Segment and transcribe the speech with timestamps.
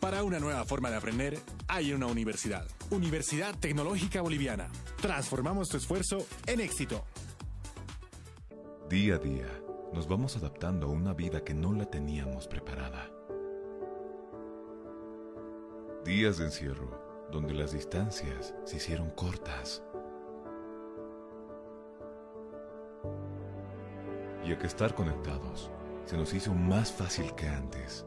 [0.00, 2.66] Para una nueva forma de aprender, hay una universidad.
[2.90, 4.68] Universidad Tecnológica Boliviana.
[5.00, 7.04] Transformamos tu esfuerzo en éxito.
[8.88, 9.48] Día a día,
[9.92, 13.10] nos vamos adaptando a una vida que no la teníamos preparada.
[16.04, 19.82] Días de encierro, donde las distancias se hicieron cortas.
[24.44, 25.70] Y a que estar conectados
[26.06, 28.06] se nos hizo más fácil que antes.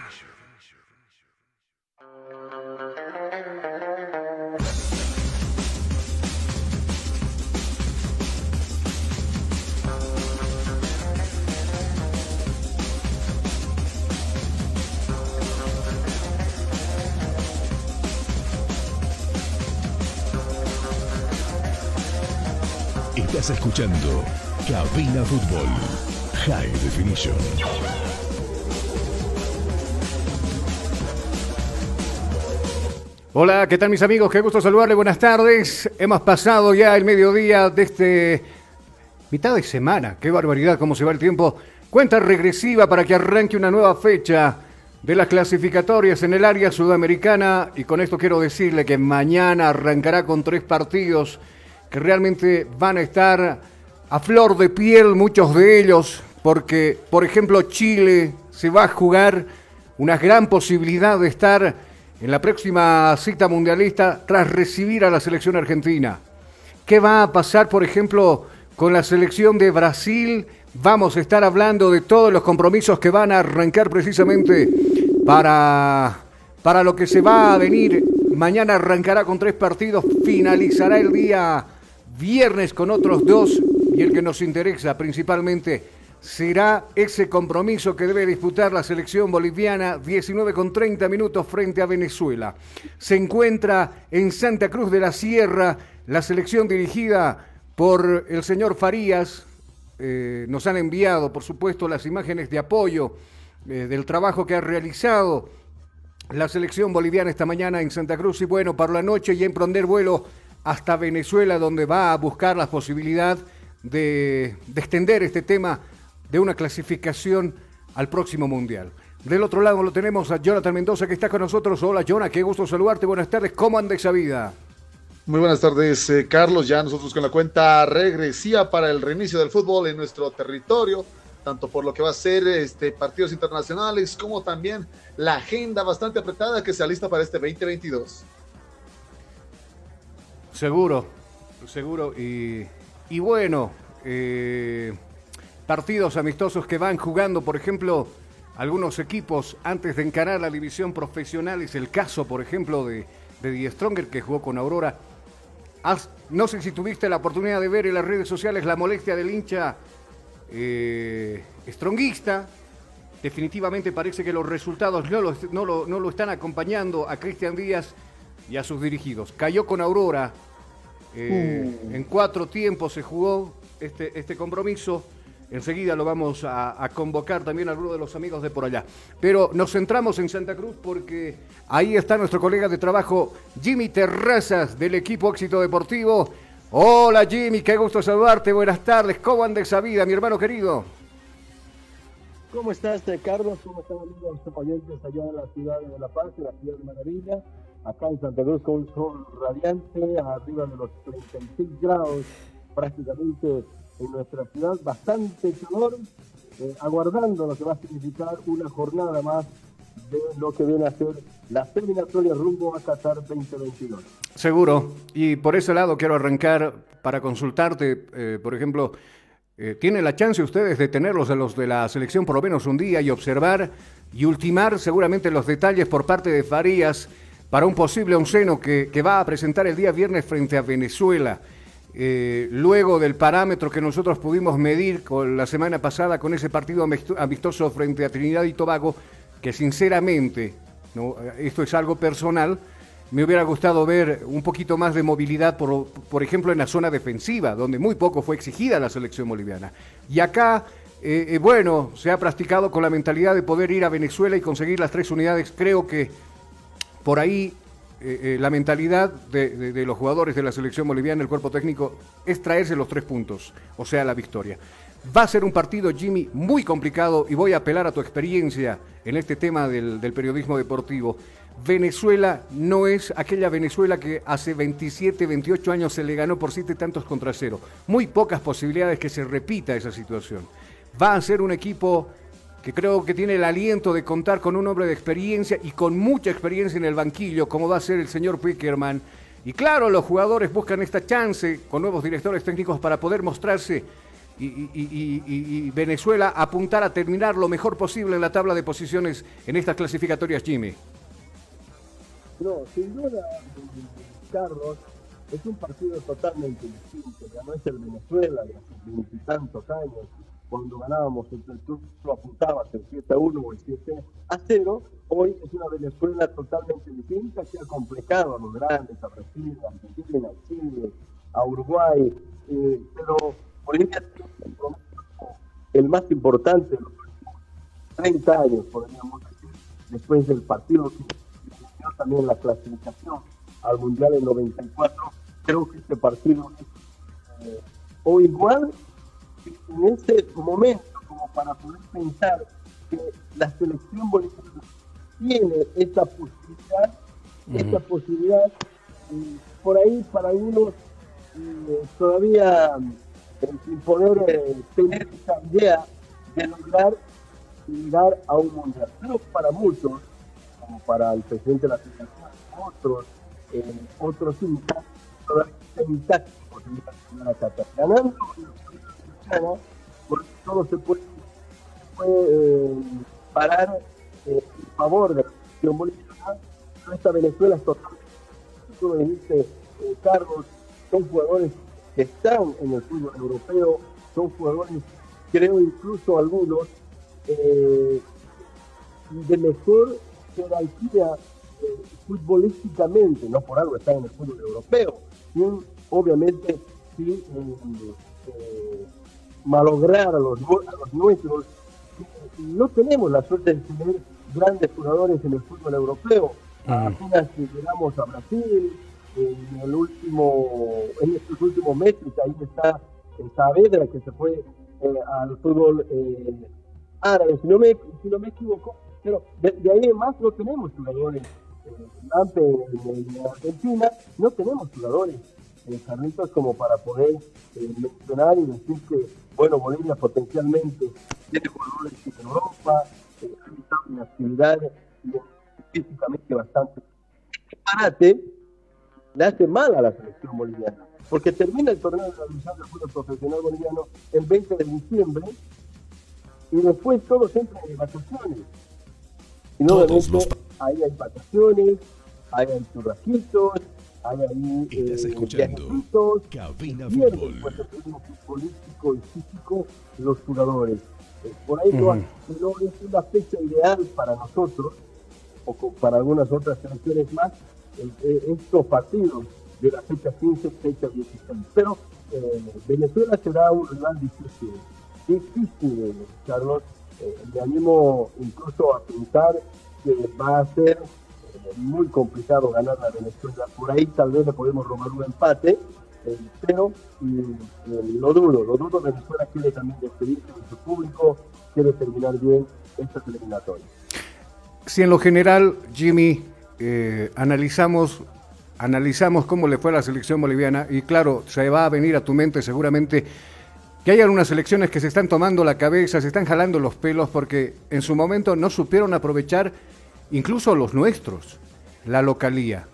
[23.71, 24.25] Escuchando
[24.67, 25.65] Cabina Fútbol
[26.45, 27.35] High Definition.
[33.31, 34.29] Hola, ¿qué tal mis amigos?
[34.29, 35.89] Qué gusto saludarle, buenas tardes.
[35.97, 38.43] Hemos pasado ya el mediodía de este
[39.31, 40.17] mitad de semana.
[40.19, 41.55] Qué barbaridad, cómo se va el tiempo.
[41.89, 44.57] Cuenta regresiva para que arranque una nueva fecha
[45.01, 47.69] de las clasificatorias en el área sudamericana.
[47.77, 51.39] Y con esto quiero decirle que mañana arrancará con tres partidos
[51.91, 53.59] que realmente van a estar
[54.09, 59.45] a flor de piel, muchos de ellos, porque, por ejemplo, Chile se va a jugar
[59.97, 61.75] una gran posibilidad de estar
[62.21, 66.17] en la próxima cita mundialista tras recibir a la selección argentina.
[66.85, 68.47] ¿Qué va a pasar, por ejemplo,
[68.77, 70.47] con la selección de Brasil?
[70.75, 74.69] Vamos a estar hablando de todos los compromisos que van a arrancar precisamente
[75.25, 76.19] para,
[76.63, 78.03] para lo que se va a venir.
[78.33, 81.65] Mañana arrancará con tres partidos, finalizará el día
[82.17, 83.61] viernes con otros dos
[83.93, 85.83] y el que nos interesa principalmente
[86.21, 91.87] será ese compromiso que debe disputar la selección boliviana 19 con 30 minutos frente a
[91.87, 92.55] Venezuela.
[92.99, 99.45] Se encuentra en Santa Cruz de la Sierra la selección dirigida por el señor Farías.
[99.97, 103.15] Eh, nos han enviado, por supuesto, las imágenes de apoyo
[103.67, 105.49] eh, del trabajo que ha realizado
[106.31, 109.85] la selección boliviana esta mañana en Santa Cruz y bueno, para la noche ya emprender
[109.85, 110.25] vuelo
[110.63, 113.37] hasta Venezuela, donde va a buscar la posibilidad
[113.83, 115.79] de, de extender este tema
[116.29, 117.55] de una clasificación
[117.95, 118.91] al próximo Mundial.
[119.23, 121.81] Del otro lado lo tenemos a Jonathan Mendoza que está con nosotros.
[121.83, 123.05] Hola Jonathan, qué gusto saludarte.
[123.05, 124.53] Buenas tardes, ¿cómo anda esa vida?
[125.27, 126.67] Muy buenas tardes, eh, Carlos.
[126.67, 131.05] Ya nosotros con la cuenta regresiva para el reinicio del fútbol en nuestro territorio,
[131.43, 134.87] tanto por lo que va a ser este, partidos internacionales como también
[135.17, 138.23] la agenda bastante apretada que se alista para este 2022.
[140.53, 141.05] Seguro,
[141.67, 142.13] seguro.
[142.17, 142.67] Y,
[143.19, 143.71] bueno,
[144.05, 144.93] eh,
[145.65, 148.07] partidos amistosos que van jugando, por ejemplo,
[148.57, 151.61] algunos equipos antes de encarar la división profesional.
[151.61, 153.05] Es el caso, por ejemplo, de,
[153.41, 154.97] de Die Stronger que jugó con Aurora.
[156.29, 159.31] No sé si tuviste la oportunidad de ver en las redes sociales la molestia del
[159.31, 159.75] hincha
[160.51, 162.47] eh, stronguista.
[163.23, 167.93] Definitivamente parece que los resultados no lo- no lo están acompañando a Cristian Díaz
[168.51, 169.31] y a sus dirigidos.
[169.31, 170.33] Cayó con Aurora.
[171.15, 175.03] eh, En cuatro tiempos se jugó este, este compromiso.
[175.49, 178.83] Enseguida lo vamos a, a convocar también a alguno de los amigos de por allá.
[179.19, 181.35] Pero nos centramos en Santa Cruz porque
[181.69, 186.29] ahí está nuestro colega de trabajo, Jimmy Terrazas, del equipo Éxito Deportivo.
[186.71, 188.51] Hola Jimmy, qué gusto saludarte.
[188.53, 189.17] Buenas tardes.
[189.19, 190.83] ¿Cómo anda esa vida, mi hermano querido?
[192.53, 193.59] ¿Cómo estás, Carlos?
[193.63, 196.83] ¿Cómo están amigos oyentes allá en la ciudad de La Paz, en la ciudad de
[196.83, 197.43] Maravilla?
[197.83, 202.25] Acá en Santa Cruz con un sol radiante, arriba de los 36 grados,
[202.75, 203.63] prácticamente
[203.99, 205.97] en nuestra ciudad, bastante calor,
[206.59, 209.47] eh, aguardando lo que va a significar una jornada más
[210.11, 214.01] de lo que viene a ser la eliminatoria rumbo a Qatar 2022.
[214.35, 214.91] Seguro.
[215.13, 218.91] Y por ese lado quiero arrancar para consultarte, eh, por ejemplo,
[219.57, 222.67] eh, ¿tienen la chance ustedes de tenerlos a los de la selección por lo menos
[222.67, 223.71] un día y observar
[224.13, 227.09] y ultimar seguramente los detalles por parte de Farías
[227.51, 231.39] para un posible onceno que, que va a presentar el día viernes frente a Venezuela?
[231.93, 236.85] Eh, luego del parámetro que nosotros pudimos medir con la semana pasada con ese partido
[236.85, 238.95] amisto- amistoso frente a Trinidad y Tobago,
[239.41, 240.53] que sinceramente,
[240.95, 241.17] ¿no?
[241.37, 242.57] esto es algo personal,
[243.11, 246.89] me hubiera gustado ver un poquito más de movilidad, por, por ejemplo, en la zona
[246.89, 249.73] defensiva, donde muy poco fue exigida la selección boliviana.
[250.09, 250.63] Y acá,
[251.01, 254.41] eh, eh, bueno, se ha practicado con la mentalidad de poder ir a Venezuela y
[254.41, 255.51] conseguir las tres unidades.
[255.53, 256.09] Creo que
[257.03, 257.53] por ahí
[258.03, 262.41] eh, eh, la mentalidad de, los jugadores de la selección boliviana, el cuerpo técnico, es
[262.41, 264.57] traerse los tres puntos, o sea, la victoria.
[265.15, 268.79] Va a ser un partido, Jimmy, muy complicado y voy a apelar a tu experiencia
[269.05, 271.15] en este tema del, del periodismo deportivo.
[271.63, 276.73] Venezuela no es aquella Venezuela que hace 27, 28 años se le ganó por siete
[276.73, 277.59] tantos contra cero.
[277.85, 280.47] Muy pocas posibilidades que se repita esa situación.
[280.99, 282.09] Va a ser un equipo
[282.61, 285.97] que creo que tiene el aliento de contar con un hombre de experiencia y con
[285.97, 289.01] mucha experiencia en el banquillo, como va a ser el señor Pickerman.
[289.43, 293.83] Y claro, los jugadores buscan esta chance con nuevos directores técnicos para poder mostrarse
[294.37, 299.75] y, Venezuela apuntar a terminar lo mejor posible en la tabla de posiciones en estas
[299.75, 300.73] clasificatorias, Jimmy.
[302.39, 303.21] No, sin duda,
[304.31, 304.77] Carlos,
[305.31, 307.25] es un partido totalmente distinto.
[307.33, 310.07] Ya no es el Venezuela de hace veintitantos años,
[310.51, 311.41] cuando ganábamos el
[312.03, 314.83] lo apuntabas el 7 a 1 o el 7 a 0.
[315.07, 319.69] Hoy es una Venezuela totalmente distinta que ha complicado a los grandes, a Brasil, a
[319.69, 320.91] Argentina, a Chile,
[321.31, 322.13] a Uruguay.
[322.49, 323.15] eh, pero
[323.65, 324.51] Bolivia tiene
[325.71, 327.35] el más importante de los últimos
[327.95, 329.49] 30 años, podríamos decir,
[329.89, 333.21] después del partido que inició también la clasificación
[333.61, 335.01] al Mundial en 94.
[335.43, 337.61] Creo que este partido es eh,
[338.03, 338.73] o igual
[339.45, 342.45] en este momento como para poder pensar
[342.89, 342.99] que
[343.37, 344.61] la selección boliviana
[345.19, 346.93] tiene esa posibilidad,
[347.53, 348.51] esa posibilidad,
[349.63, 350.73] por ahí para algunos
[351.35, 352.77] eh, todavía
[353.41, 355.85] eh, sin poder eh, tener esa idea
[356.35, 356.93] de lograr
[357.67, 358.89] llegar a un mundial.
[358.99, 360.01] Pero para muchos,
[360.59, 362.09] como para el presidente de la Federación,
[362.57, 363.05] otros,
[363.53, 364.35] eh, otros
[365.27, 367.65] todavía está intacto por llegar a Qatar.
[367.77, 368.15] Ganando
[370.07, 371.01] porque todo se puede,
[372.05, 372.73] eh,
[373.33, 373.79] parar
[374.25, 376.37] eh, en favor de la selección boliviana,
[376.93, 378.05] esta Venezuela es totalmente,
[378.79, 379.45] tú eh,
[380.03, 380.45] Carlos,
[380.89, 381.51] son jugadores
[381.95, 383.79] que están en el fútbol europeo,
[384.13, 384.81] son jugadores,
[385.31, 386.67] creo incluso algunos,
[387.27, 388.01] eh,
[389.11, 389.97] de mejor
[390.35, 391.15] jerarquía
[391.61, 394.99] eh, futbolísticamente, no por algo están en el fútbol europeo,
[395.33, 396.57] sin, obviamente
[396.97, 397.23] sin
[398.27, 398.85] eh,
[399.45, 401.45] malograr a los, nu- a los nuestros.
[402.39, 403.95] No tenemos la suerte de tener
[404.33, 406.31] grandes jugadores en el fútbol europeo.
[406.67, 408.71] Apenas llegamos a Brasil,
[409.17, 410.47] en el último,
[411.01, 412.79] en estos últimos meses, ahí está
[413.35, 414.31] Saavedra que se fue
[414.81, 416.47] eh, al fútbol eh,
[417.01, 420.31] árabe, si no me, si no me equivoco, pero de, de ahí en más no
[420.31, 421.23] tenemos jugadores.
[421.65, 421.71] Eh,
[422.15, 425.15] Lampe en, en Argentina no tenemos jugadores
[425.67, 427.15] eh, Carlitos como para poder
[427.55, 430.91] eh, mencionar y decir que, bueno, Bolivia potencialmente
[431.29, 432.83] tiene jugadores en Europa,
[433.21, 434.59] eh, estado en actividad
[435.71, 436.81] físicamente bastante.
[437.63, 438.19] Parate
[439.13, 442.89] le hace mal a la selección boliviana, porque termina el torneo de la del fútbol
[442.89, 445.25] profesional boliviano el 20 de diciembre
[446.51, 448.39] y después todos entran en vacaciones.
[449.59, 450.27] Y obviamente, los
[450.59, 451.77] ahí hay vacaciones,
[452.31, 453.53] ahí hay churrasquitos,
[454.03, 457.35] hay ahí Estás eh, escuchando viajecitos, Cabina Fútbol.
[457.41, 459.65] pues ritmo futbolístico y físico
[459.99, 460.77] los jugadores.
[461.23, 462.03] Eh, Por ahí no, Ujú.
[462.39, 464.73] no es una fecha ideal para nosotros,
[465.45, 467.31] o para algunas otras selecciones más,
[467.77, 469.25] eh, eh, estos partidos
[469.59, 471.39] de la fecha 15, fecha 16.
[471.53, 471.77] Pero
[472.11, 474.51] eh, Venezuela será un rival difícil,
[475.07, 475.93] difícil,
[476.25, 476.63] Carlos.
[477.01, 479.39] Eh, me animo incluso a pensar
[479.83, 480.85] que va a ser eh,
[481.57, 483.45] muy complicado ganar a Venezuela.
[483.55, 485.57] Por ahí tal vez le podemos robar un empate,
[486.05, 488.81] eh, pero mm, eh, lo dudo, lo dudo.
[488.81, 491.17] Venezuela quiere también despedirse de su público,
[491.53, 492.45] quiere terminar bien
[492.77, 493.67] estas eliminatorias.
[494.65, 496.23] Si en lo general, Jimmy,
[496.59, 498.01] eh, analizamos,
[498.57, 502.03] analizamos cómo le fue a la selección boliviana, y claro, se va a venir a
[502.03, 503.05] tu mente seguramente
[503.83, 507.09] que hay algunas selecciones que se están tomando la cabeza, se están jalando los pelos
[507.09, 509.51] porque en su momento no supieron aprovechar
[510.11, 511.39] incluso los nuestros,
[511.85, 512.67] la localía.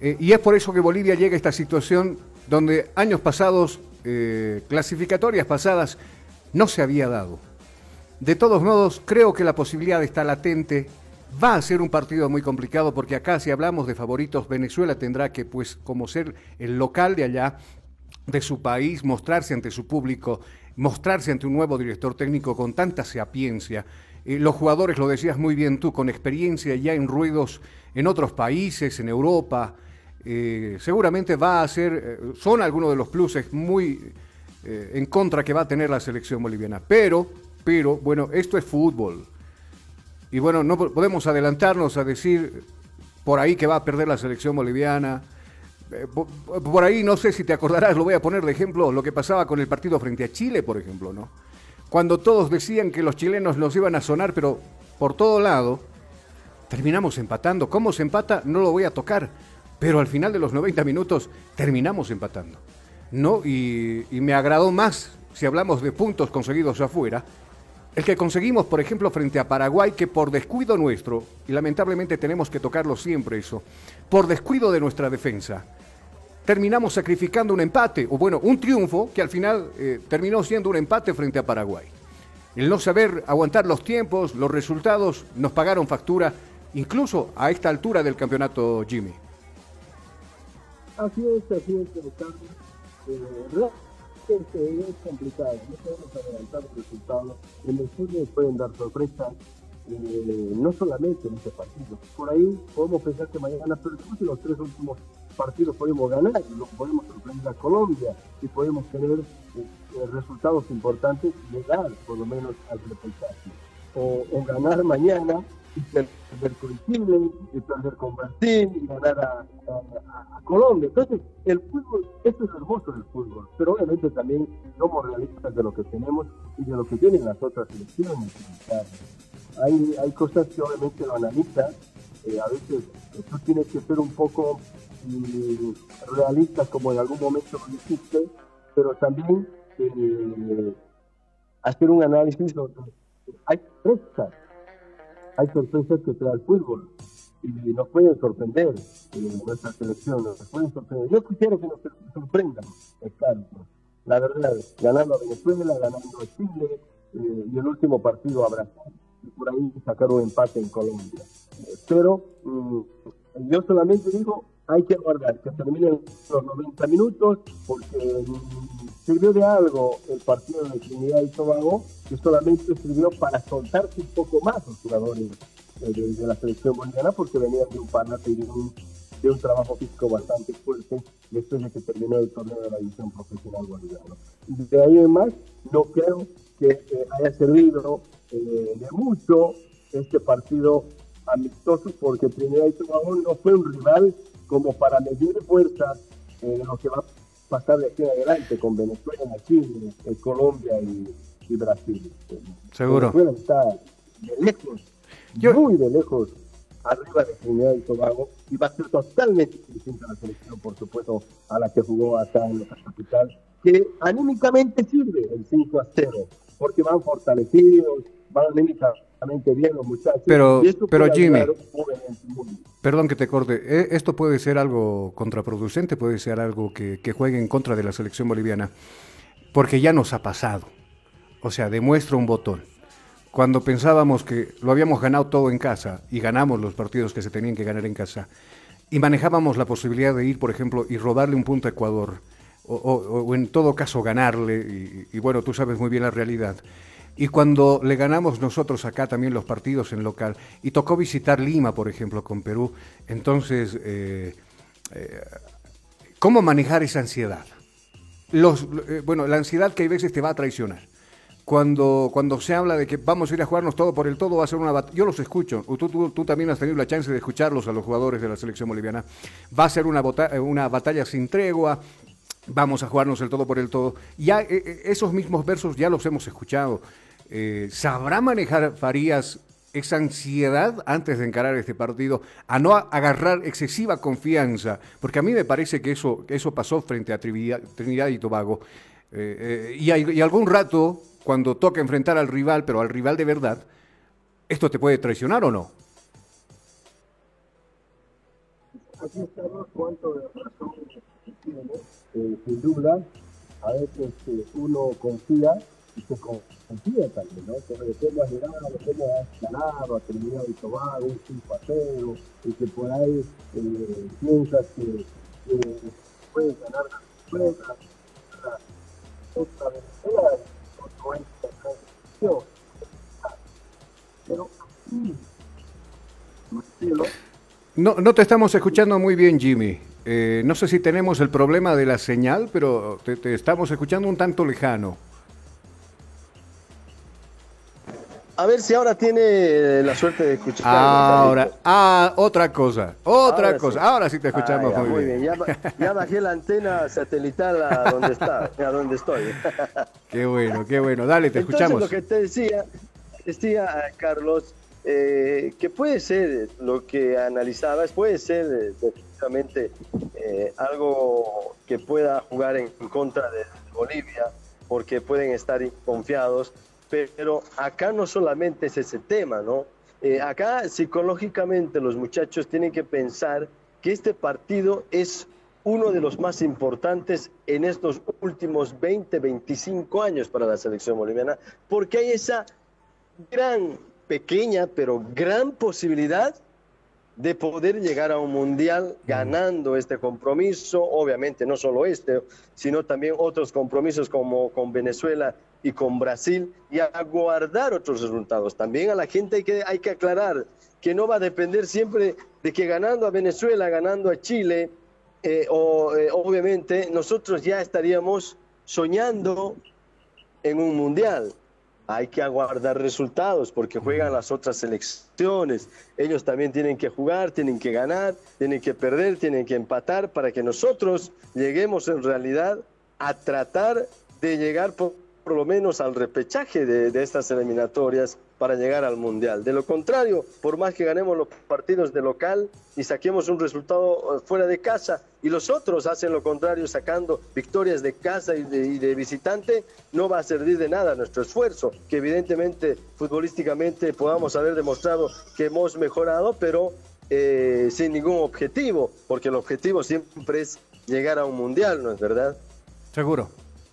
[0.00, 4.62] Eh, y es por eso que Bolivia llega a esta situación donde años pasados, eh,
[4.68, 5.98] clasificatorias pasadas,
[6.52, 7.38] no se había dado.
[8.20, 10.88] De todos modos, creo que la posibilidad está latente.
[11.42, 15.32] Va a ser un partido muy complicado porque acá si hablamos de favoritos, Venezuela tendrá
[15.32, 17.58] que, pues, como ser el local de allá,
[18.26, 20.40] de su país, mostrarse ante su público,
[20.76, 23.84] mostrarse ante un nuevo director técnico con tanta sapiencia.
[24.26, 27.60] Los jugadores, lo decías muy bien tú, con experiencia ya en ruedos
[27.94, 29.74] en otros países, en Europa,
[30.24, 34.12] eh, seguramente va a ser, eh, son algunos de los pluses muy
[34.64, 36.80] eh, en contra que va a tener la selección boliviana.
[36.86, 37.26] Pero,
[37.62, 39.24] pero, bueno, esto es fútbol.
[40.32, 42.64] Y bueno, no po- podemos adelantarnos a decir
[43.24, 45.22] por ahí que va a perder la selección boliviana.
[45.92, 48.90] Eh, po- Por ahí, no sé si te acordarás, lo voy a poner de ejemplo,
[48.90, 51.28] lo que pasaba con el partido frente a Chile, por ejemplo, ¿no?
[51.96, 54.60] Cuando todos decían que los chilenos nos iban a sonar, pero
[54.98, 55.80] por todo lado,
[56.68, 57.70] terminamos empatando.
[57.70, 58.42] ¿Cómo se empata?
[58.44, 59.30] No lo voy a tocar.
[59.78, 62.58] Pero al final de los 90 minutos terminamos empatando.
[63.12, 63.40] ¿No?
[63.42, 67.24] Y, y me agradó más, si hablamos de puntos conseguidos afuera,
[67.94, 72.50] el que conseguimos, por ejemplo, frente a Paraguay, que por descuido nuestro, y lamentablemente tenemos
[72.50, 73.62] que tocarlo siempre eso,
[74.10, 75.64] por descuido de nuestra defensa,
[76.46, 80.76] terminamos sacrificando un empate, o bueno, un triunfo que al final eh, terminó siendo un
[80.76, 81.86] empate frente a Paraguay.
[82.54, 86.32] El no saber aguantar los tiempos, los resultados, nos pagaron factura,
[86.74, 89.12] incluso a esta altura del campeonato, Jimmy.
[90.96, 93.70] Así es, así es, pero
[94.28, 97.36] eh, es complicado, no podemos adelantar resultados.
[97.66, 99.32] En el fútbol pueden dar sorpresas,
[99.90, 101.98] eh, no solamente en este partido.
[102.16, 104.98] Por ahí podemos pensar que mañana, pero después en los tres últimos
[105.36, 106.42] partidos podemos ganar,
[106.76, 109.24] podemos sorprender a Colombia y podemos tener eh,
[109.56, 113.50] eh, resultados importantes llegar por lo menos al repechaje.
[113.94, 115.42] O, o ganar mañana
[115.76, 119.46] y perder con Chile, y perder con Brasil, y ganar a,
[120.44, 120.88] Colombia.
[120.88, 124.46] Entonces, el fútbol, eso es hermoso del fútbol, pero obviamente también
[124.78, 126.26] somos realistas de lo que tenemos
[126.56, 128.32] y de lo que tienen las otras selecciones.
[129.64, 131.74] Hay, hay cosas que obviamente lo analizas,
[132.24, 132.84] eh, a veces
[133.28, 134.60] tú tienes que ser un poco
[135.06, 135.74] mm,
[136.16, 138.28] realista como en algún momento lo dijiste,
[138.74, 139.48] pero también
[139.78, 140.74] eh,
[141.62, 142.80] hacer un análisis donde
[143.46, 144.32] hay sorpresas,
[145.36, 146.90] hay sorpresas que trae el fútbol
[147.42, 148.74] y nos pueden sorprender
[149.14, 151.08] eh, nuestra selección, nos pueden sorprender.
[151.10, 152.64] Yo quisiera que nos sor- sorprendan,
[153.18, 153.40] claro,
[154.04, 156.80] la verdad, ganando a Venezuela, ganando a Chile
[157.14, 161.22] eh, y el último partido a Brasil y por ahí sacar un empate en Colombia.
[161.88, 162.80] Pero mm,
[163.48, 169.44] yo solamente digo, hay que aguardar que terminen los 90 minutos porque mm, sirvió de
[169.44, 174.66] algo el partido de Trinidad y Tobago, que solamente sirvió para soltarse un poco más
[174.66, 175.30] los jugadores
[175.82, 178.72] eh, de, de la selección boliviana porque venían de un parate y de un,
[179.22, 183.10] de un trabajo físico bastante fuerte después de que terminó el torneo de la división
[183.10, 184.16] profesional boliviana.
[184.48, 185.32] De ahí en más,
[185.72, 186.26] no creo
[186.58, 188.00] que eh, haya servido
[188.32, 189.52] eh, de mucho
[189.92, 190.84] este partido
[191.26, 194.14] amistoso porque Trinidad y Tobago no fue un rival
[194.46, 196.00] como para medir fuerzas
[196.42, 197.04] en lo que va a
[197.48, 201.14] pasar de aquí en adelante con Venezuela, Chile, eh, Colombia y,
[201.48, 202.12] y Brasil.
[202.72, 203.12] Seguro.
[203.12, 203.64] Venezuela está
[204.22, 204.80] de lejos,
[205.34, 206.30] Yo- muy de lejos,
[206.84, 211.22] arriba de Trinidad y Tobago y va a ser totalmente distinta la selección, por supuesto,
[211.48, 216.10] a la que jugó acá en nuestra capital, que anímicamente sirve el 5 a 0,
[216.58, 219.04] porque van fortalecidos, van anímicamente
[219.54, 220.22] bien los muchachos.
[220.26, 221.40] Pero- pero Jimmy.
[222.82, 223.60] Perdón que te corte.
[223.64, 227.82] Eh, Esto puede ser algo contraproducente, puede ser algo que, que juegue en contra de
[227.82, 228.70] la selección boliviana,
[229.52, 230.68] porque ya nos ha pasado.
[231.42, 232.62] O sea, demuestra un botón.
[233.32, 237.28] cuando pensábamos que lo habíamos ganado todo en casa y ganamos los partidos que se
[237.28, 238.28] tenían que ganar en casa
[238.88, 242.22] y manejábamos la posibilidad de ir, por ejemplo, y robarle un punto a Ecuador
[242.66, 244.56] o, o- o en todo caso ganarle
[245.12, 246.56] y, y bueno, tú sabes muy bien la realidad.
[247.16, 251.74] Y cuando le ganamos nosotros acá también los partidos en local, y tocó visitar Lima,
[251.74, 252.72] por ejemplo, con Perú,
[253.08, 254.34] entonces, eh,
[254.92, 255.20] eh,
[256.18, 257.46] ¿cómo manejar esa ansiedad?
[258.32, 260.80] Los, eh, bueno, la ansiedad que hay veces te va a traicionar.
[261.46, 264.36] Cuando, cuando se habla de que vamos a ir a jugarnos todo por el todo,
[264.36, 264.96] va a ser una batalla.
[264.96, 265.64] Yo los escucho.
[265.78, 268.36] Tú, tú, tú también has tenido la chance de escucharlos a los jugadores de la
[268.36, 269.04] selección boliviana.
[269.56, 271.80] Va a ser una, una batalla sin tregua.
[272.48, 273.94] Vamos a jugarnos el todo por el todo.
[274.18, 276.80] Ya esos mismos versos ya los hemos escuchado.
[277.30, 279.40] Eh, ¿Sabrá manejar Farías
[279.78, 285.32] esa ansiedad antes de encarar este partido, a no agarrar excesiva confianza, porque a mí
[285.32, 288.60] me parece que eso, eso pasó frente a Trinidad, y Tobago.
[289.12, 293.64] Eh, eh, y, algún rato, cuando toca enfrentar al rival, pero al rival de verdad,
[294.48, 295.70] ¿esto te puede traicionar o no?
[299.04, 300.22] Aquí estamos, cuánto de
[302.14, 302.98] eh, sin duda,
[303.62, 304.10] a veces
[304.54, 305.50] uno confía
[305.96, 307.54] y se con- confía ¿no?
[307.68, 311.58] Pero después lo has llegado, cómo has ganado, ha terminado y Tobago, un 5 a
[311.66, 313.24] 0, y que por ahí
[314.20, 315.04] piensas que,
[315.48, 315.76] que
[316.32, 317.76] puedes ganar la Venezuela,
[318.42, 318.58] la-
[319.40, 320.28] otra Venezuela,
[320.78, 322.44] otro es la transición.
[324.26, 325.14] Pero aquí,
[326.50, 327.04] Marcelo,
[327.76, 329.78] No, te estamos escuchando muy bien, Jimmy.
[330.04, 334.16] Eh, no sé si tenemos el problema de la señal, pero te estamos escuchando un
[334.16, 334.96] tanto lejano.
[338.38, 340.66] A ver si ahora tiene la suerte de escuchar.
[340.66, 343.80] Ahora, ah, otra cosa, otra Ahora cosa.
[343.80, 343.86] sí.
[343.86, 345.22] Ahora sí te escuchamos Ah, ya, muy, bien.
[345.22, 345.34] Ya,
[345.78, 349.22] ya bajé la antena satelital a donde está, a donde estoy.
[350.10, 351.06] Qué bueno, qué bueno.
[351.06, 351.80] Dale, te Entonces, escuchamos.
[351.82, 352.64] lo que te decía,
[353.24, 359.70] decía eh, Carlos, eh, que puede ser lo que analizabas, puede ser eh, definitivamente
[360.14, 364.26] eh, algo que pueda jugar en contra de Bolivia,
[364.68, 366.52] porque pueden estar confiados,
[366.90, 369.66] pero acá no solamente es ese tema, ¿no?
[370.02, 373.48] Eh, acá psicológicamente los muchachos tienen que pensar
[373.80, 375.26] que este partido es
[375.64, 381.38] uno de los más importantes en estos últimos 20, 25 años para la selección boliviana,
[381.68, 382.46] porque hay esa
[383.30, 386.34] gran, pequeña, pero gran posibilidad
[387.16, 392.20] de poder llegar a un mundial ganando este compromiso, obviamente no solo este,
[392.54, 398.54] sino también otros compromisos como con Venezuela y con Brasil y aguardar otros resultados.
[398.54, 400.46] También a la gente hay que, hay que aclarar
[400.80, 404.70] que no va a depender siempre de que ganando a Venezuela, ganando a Chile,
[405.22, 409.56] eh, o eh, obviamente nosotros ya estaríamos soñando
[410.42, 411.32] en un mundial.
[411.88, 415.68] Hay que aguardar resultados porque juegan las otras selecciones.
[415.96, 420.32] Ellos también tienen que jugar, tienen que ganar, tienen que perder, tienen que empatar para
[420.32, 422.58] que nosotros lleguemos en realidad
[422.98, 423.86] a tratar
[424.20, 428.96] de llegar por, por lo menos al repechaje de, de estas eliminatorias para llegar al
[428.96, 429.44] mundial.
[429.44, 434.16] De lo contrario, por más que ganemos los partidos de local y saquemos un resultado
[434.16, 438.42] eh, fuera de casa y los otros hacen lo contrario sacando victorias de casa y
[438.42, 443.92] de, y de visitante, no va a servir de nada nuestro esfuerzo, que evidentemente futbolísticamente
[443.92, 446.72] podamos haber demostrado que hemos mejorado, pero
[447.08, 452.00] eh, sin ningún objetivo, porque el objetivo siempre es llegar a un mundial, ¿no es
[452.00, 452.36] verdad?
[452.92, 453.28] Seguro,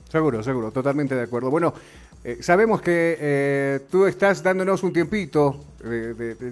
[0.10, 1.50] seguro, seguro, totalmente de acuerdo.
[1.50, 1.74] Bueno,
[2.24, 5.60] eh, sabemos que eh, tú estás dándonos un tiempito,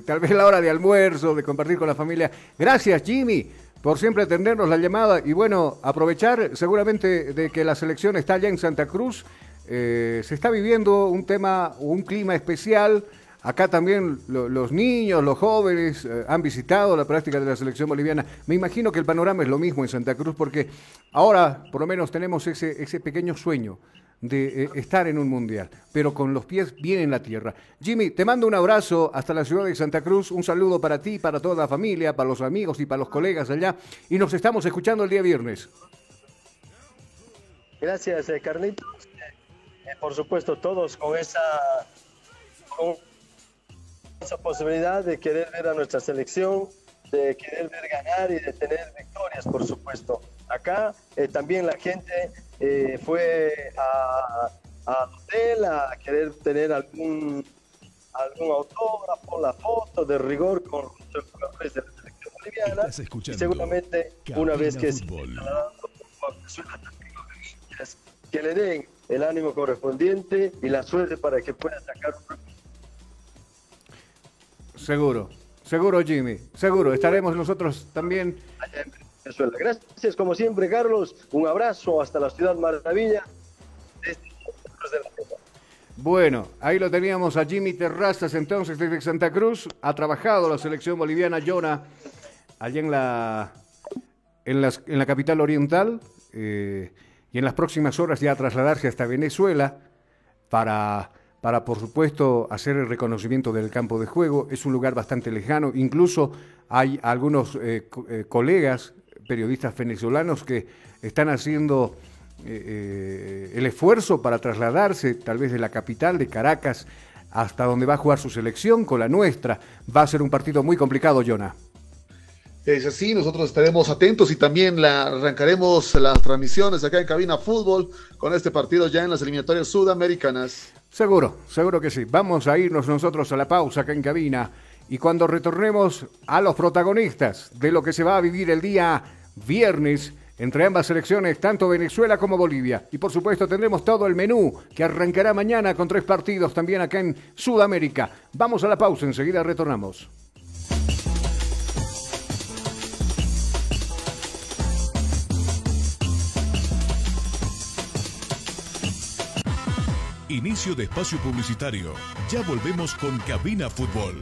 [0.06, 2.30] tal vez la hora de almuerzo, de compartir con la familia.
[2.60, 3.50] Gracias, Jimmy,
[3.82, 8.50] por siempre atendernos la llamada y bueno, aprovechar seguramente de que la selección está allá
[8.50, 9.26] en Santa Cruz.
[9.68, 13.06] Eh, se está viviendo un tema, un clima especial.
[13.44, 18.24] Acá también lo- los niños, los jóvenes han visitado la práctica de la selección boliviana.
[18.46, 20.68] Me imagino que el panorama es lo mismo en Santa Cruz porque
[21.14, 23.80] ahora por lo menos tenemos ese pequeño sueño
[24.22, 27.54] de eh, estar en un mundial, pero con los pies bien en la tierra.
[27.82, 31.20] Jimmy, te mando un abrazo hasta la ciudad de Santa Cruz, un saludo para ti,
[31.20, 33.76] para toda la familia, para los amigos y para los colegas allá,
[34.10, 35.70] y nos estamos escuchando el día viernes.
[37.82, 39.08] Gracias, eh, Carlitos.
[39.92, 41.42] Eh, por supuesto, todos con esa,
[42.78, 42.96] con
[44.22, 46.70] esa posibilidad de querer ver a nuestra selección,
[47.12, 50.22] de querer ver ganar y de tener victorias, por supuesto.
[50.48, 52.32] Acá eh, también la gente
[52.62, 54.50] eh, fue a-
[54.86, 57.46] al hotel a querer tener algún,
[58.14, 62.84] algún autógrafo, la foto de rigor con los jugadores de la selección boliviana.
[62.90, 65.40] Y seguramente Cabina una vez que se Fútbol.
[68.32, 72.38] que le den el ánimo correspondiente y la suerte para que pueda sacar un
[74.80, 75.30] Seguro,
[75.64, 76.94] seguro Jimmy, seguro.
[76.94, 78.38] Estaremos nosotros también.
[79.38, 81.16] Gracias, como siempre, Carlos.
[81.32, 83.24] Un abrazo hasta la ciudad maravilla.
[85.98, 89.68] Bueno, ahí lo teníamos a Jimmy Terrazas entonces desde Santa Cruz.
[89.82, 91.84] Ha trabajado la selección boliviana Yona
[92.60, 93.52] allá en la,
[94.46, 96.00] en las- en la capital oriental
[96.34, 96.92] eh,
[97.32, 99.78] y en las próximas horas ya trasladarse hasta Venezuela
[100.50, 104.48] para, para, por supuesto, hacer el reconocimiento del campo de juego.
[104.50, 105.72] Es un lugar bastante lejano.
[105.76, 106.32] Incluso
[106.70, 108.94] hay algunos eh, eh, colegas,
[109.32, 110.68] periodistas venezolanos, que
[111.02, 111.96] están haciendo
[112.46, 116.86] eh, eh, el esfuerzo para trasladarse, tal vez de la capital, de Caracas,
[117.32, 119.58] hasta donde va a jugar su selección con la nuestra.
[119.96, 121.56] Va a ser un partido muy complicado, Jonah.
[122.66, 127.90] Es así, nosotros estaremos atentos y también la, arrancaremos las transmisiones acá en Cabina Fútbol
[128.18, 130.74] con este partido ya en las eliminatorias sudamericanas.
[130.90, 132.04] Seguro, seguro que sí.
[132.04, 134.52] Vamos a irnos nosotros a la pausa acá en cabina
[134.90, 139.02] y cuando retornemos a los protagonistas de lo que se va a vivir el día
[139.36, 142.88] viernes entre ambas selecciones, tanto Venezuela como Bolivia.
[142.92, 147.00] Y por supuesto tendremos todo el menú que arrancará mañana con tres partidos también acá
[147.00, 148.10] en Sudamérica.
[148.34, 150.10] Vamos a la pausa, enseguida retornamos.
[160.32, 161.94] Inicio de espacio publicitario.
[162.32, 164.22] Ya volvemos con Cabina Fútbol.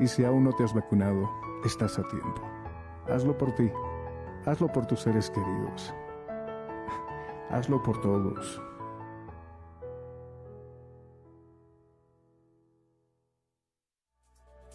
[0.00, 1.28] Y si aún no te has vacunado,
[1.64, 2.42] estás a tiempo.
[3.08, 3.70] Hazlo por ti,
[4.46, 5.94] hazlo por tus seres queridos,
[7.50, 8.60] hazlo por todos.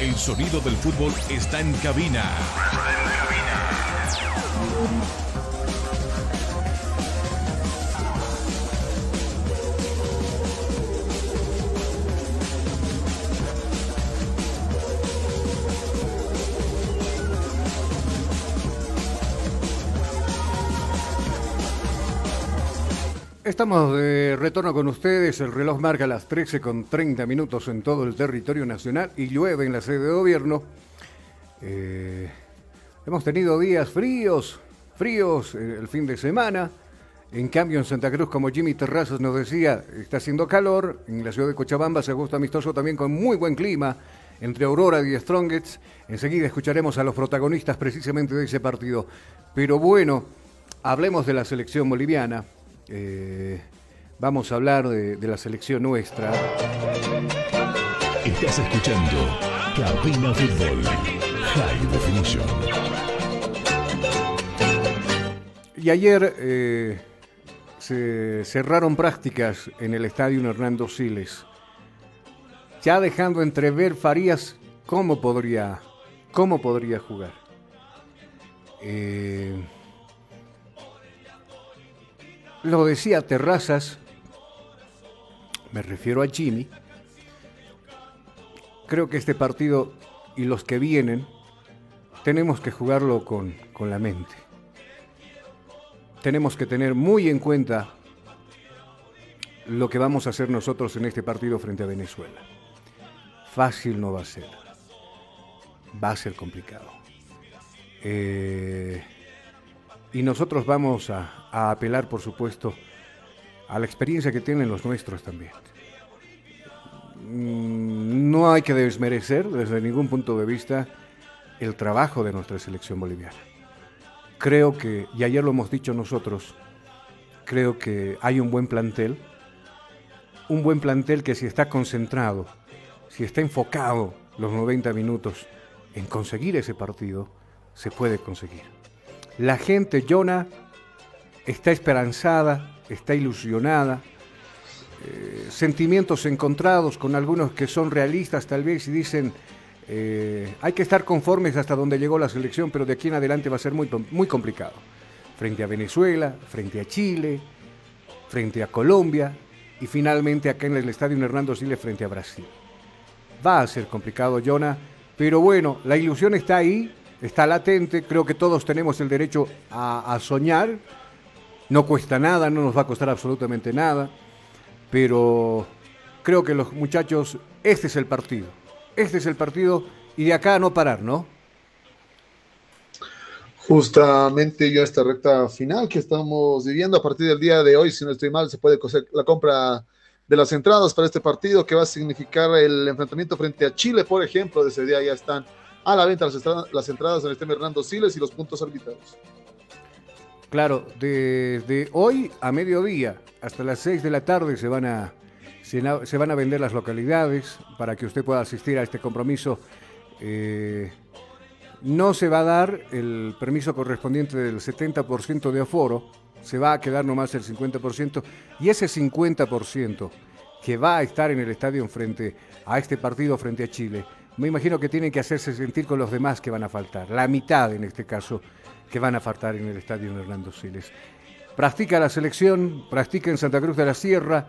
[0.00, 2.24] El sonido del fútbol está en cabina.
[23.50, 25.40] Estamos de retorno con ustedes.
[25.40, 29.66] El reloj marca las 13 con 30 minutos en todo el territorio nacional y llueve
[29.66, 30.62] en la sede de gobierno.
[31.60, 32.30] Eh,
[33.04, 34.60] hemos tenido días fríos,
[34.94, 36.70] fríos eh, el fin de semana.
[37.32, 41.00] En cambio, en Santa Cruz, como Jimmy Terrazas nos decía, está haciendo calor.
[41.08, 43.96] En la ciudad de Cochabamba se agosto amistoso también con muy buen clima
[44.40, 45.80] entre Aurora y Strongets.
[46.06, 49.08] Enseguida escucharemos a los protagonistas precisamente de ese partido.
[49.56, 50.22] Pero bueno,
[50.84, 52.44] hablemos de la selección boliviana.
[52.92, 53.60] Eh,
[54.18, 56.32] vamos a hablar de, de la selección nuestra.
[58.24, 59.38] Estás escuchando
[59.76, 62.44] Cabina Fútbol High Definition.
[65.76, 67.00] Y ayer eh,
[67.78, 71.46] se cerraron prácticas en el estadio Hernando Siles,
[72.82, 75.80] ya dejando entrever Farías cómo podría,
[76.32, 77.32] cómo podría jugar.
[78.82, 79.54] Eh,
[82.62, 83.98] lo decía Terrazas,
[85.72, 86.68] me refiero a Jimmy.
[88.86, 89.92] Creo que este partido
[90.36, 91.26] y los que vienen
[92.24, 94.34] tenemos que jugarlo con, con la mente.
[96.22, 97.94] Tenemos que tener muy en cuenta
[99.66, 102.40] lo que vamos a hacer nosotros en este partido frente a Venezuela.
[103.52, 104.46] Fácil no va a ser.
[106.02, 106.90] Va a ser complicado.
[108.02, 109.02] Eh,
[110.12, 112.74] y nosotros vamos a, apelar, por supuesto,
[113.68, 115.52] a la experiencia que tienen los nuestros también.
[117.22, 120.88] Mm, No hay que desmerecer desde ningún punto de vista
[121.60, 123.36] el trabajo de nuestra selección boliviana.
[124.38, 126.54] Creo que, y ayer lo hemos dicho nosotros,
[127.44, 129.18] creo que hay un buen plantel,
[130.48, 132.46] un buen plantel que si está concentrado,
[133.08, 135.46] si está enfocado los 90 minutos
[135.94, 137.28] en conseguir ese partido,
[137.74, 138.79] se puede conseguir.
[139.40, 140.46] La gente, Jonah,
[141.46, 144.02] está esperanzada, está ilusionada,
[145.06, 149.32] eh, sentimientos encontrados con algunos que son realistas tal vez y dicen
[149.88, 153.48] eh, hay que estar conformes hasta donde llegó la selección, pero de aquí en adelante
[153.48, 154.74] va a ser muy, muy complicado.
[155.38, 157.40] Frente a Venezuela, frente a Chile,
[158.28, 159.34] frente a Colombia
[159.80, 162.44] y finalmente acá en el Estadio Hernando Siles frente a Brasil.
[163.44, 164.76] Va a ser complicado, Jonah,
[165.16, 170.14] pero bueno, la ilusión está ahí, está latente, creo que todos tenemos el derecho a,
[170.14, 170.78] a soñar
[171.68, 174.10] No cuesta nada, no nos va a costar absolutamente nada,
[174.90, 175.66] pero
[176.22, 178.46] creo que los muchachos, este es el partido.
[178.96, 179.84] Este es el partido
[180.16, 181.26] y de acá no parar, ¿no?
[183.68, 188.04] Justamente ya esta recta final que estamos viviendo a partir del día de hoy, si
[188.04, 189.84] no estoy mal, se puede coser la compra
[190.26, 194.04] de las entradas para este partido que va a significar el enfrentamiento frente a Chile,
[194.04, 194.64] por ejemplo.
[194.64, 195.46] De ese día ya están
[195.84, 199.16] a la venta las, entradas, las entradas del este Hernando Siles y los puntos arbitrados.
[200.50, 205.14] Claro, desde hoy a mediodía hasta las 6 de la tarde se van a
[205.62, 209.60] se, van a vender las localidades para que usted pueda asistir a este compromiso.
[210.18, 210.90] Eh,
[211.82, 216.10] no se va a dar el permiso correspondiente del 70% de aforo,
[216.42, 218.22] se va a quedar nomás el 50%,
[218.58, 220.10] y ese 50%
[220.62, 224.04] que va a estar en el estadio frente a este partido frente a Chile,
[224.36, 227.28] me imagino que tienen que hacerse sentir con los demás que van a faltar, la
[227.28, 228.40] mitad en este caso
[228.90, 230.90] que van a faltar en el estadio Hernando Siles.
[231.56, 234.46] Practica la selección, practica en Santa Cruz de la Sierra,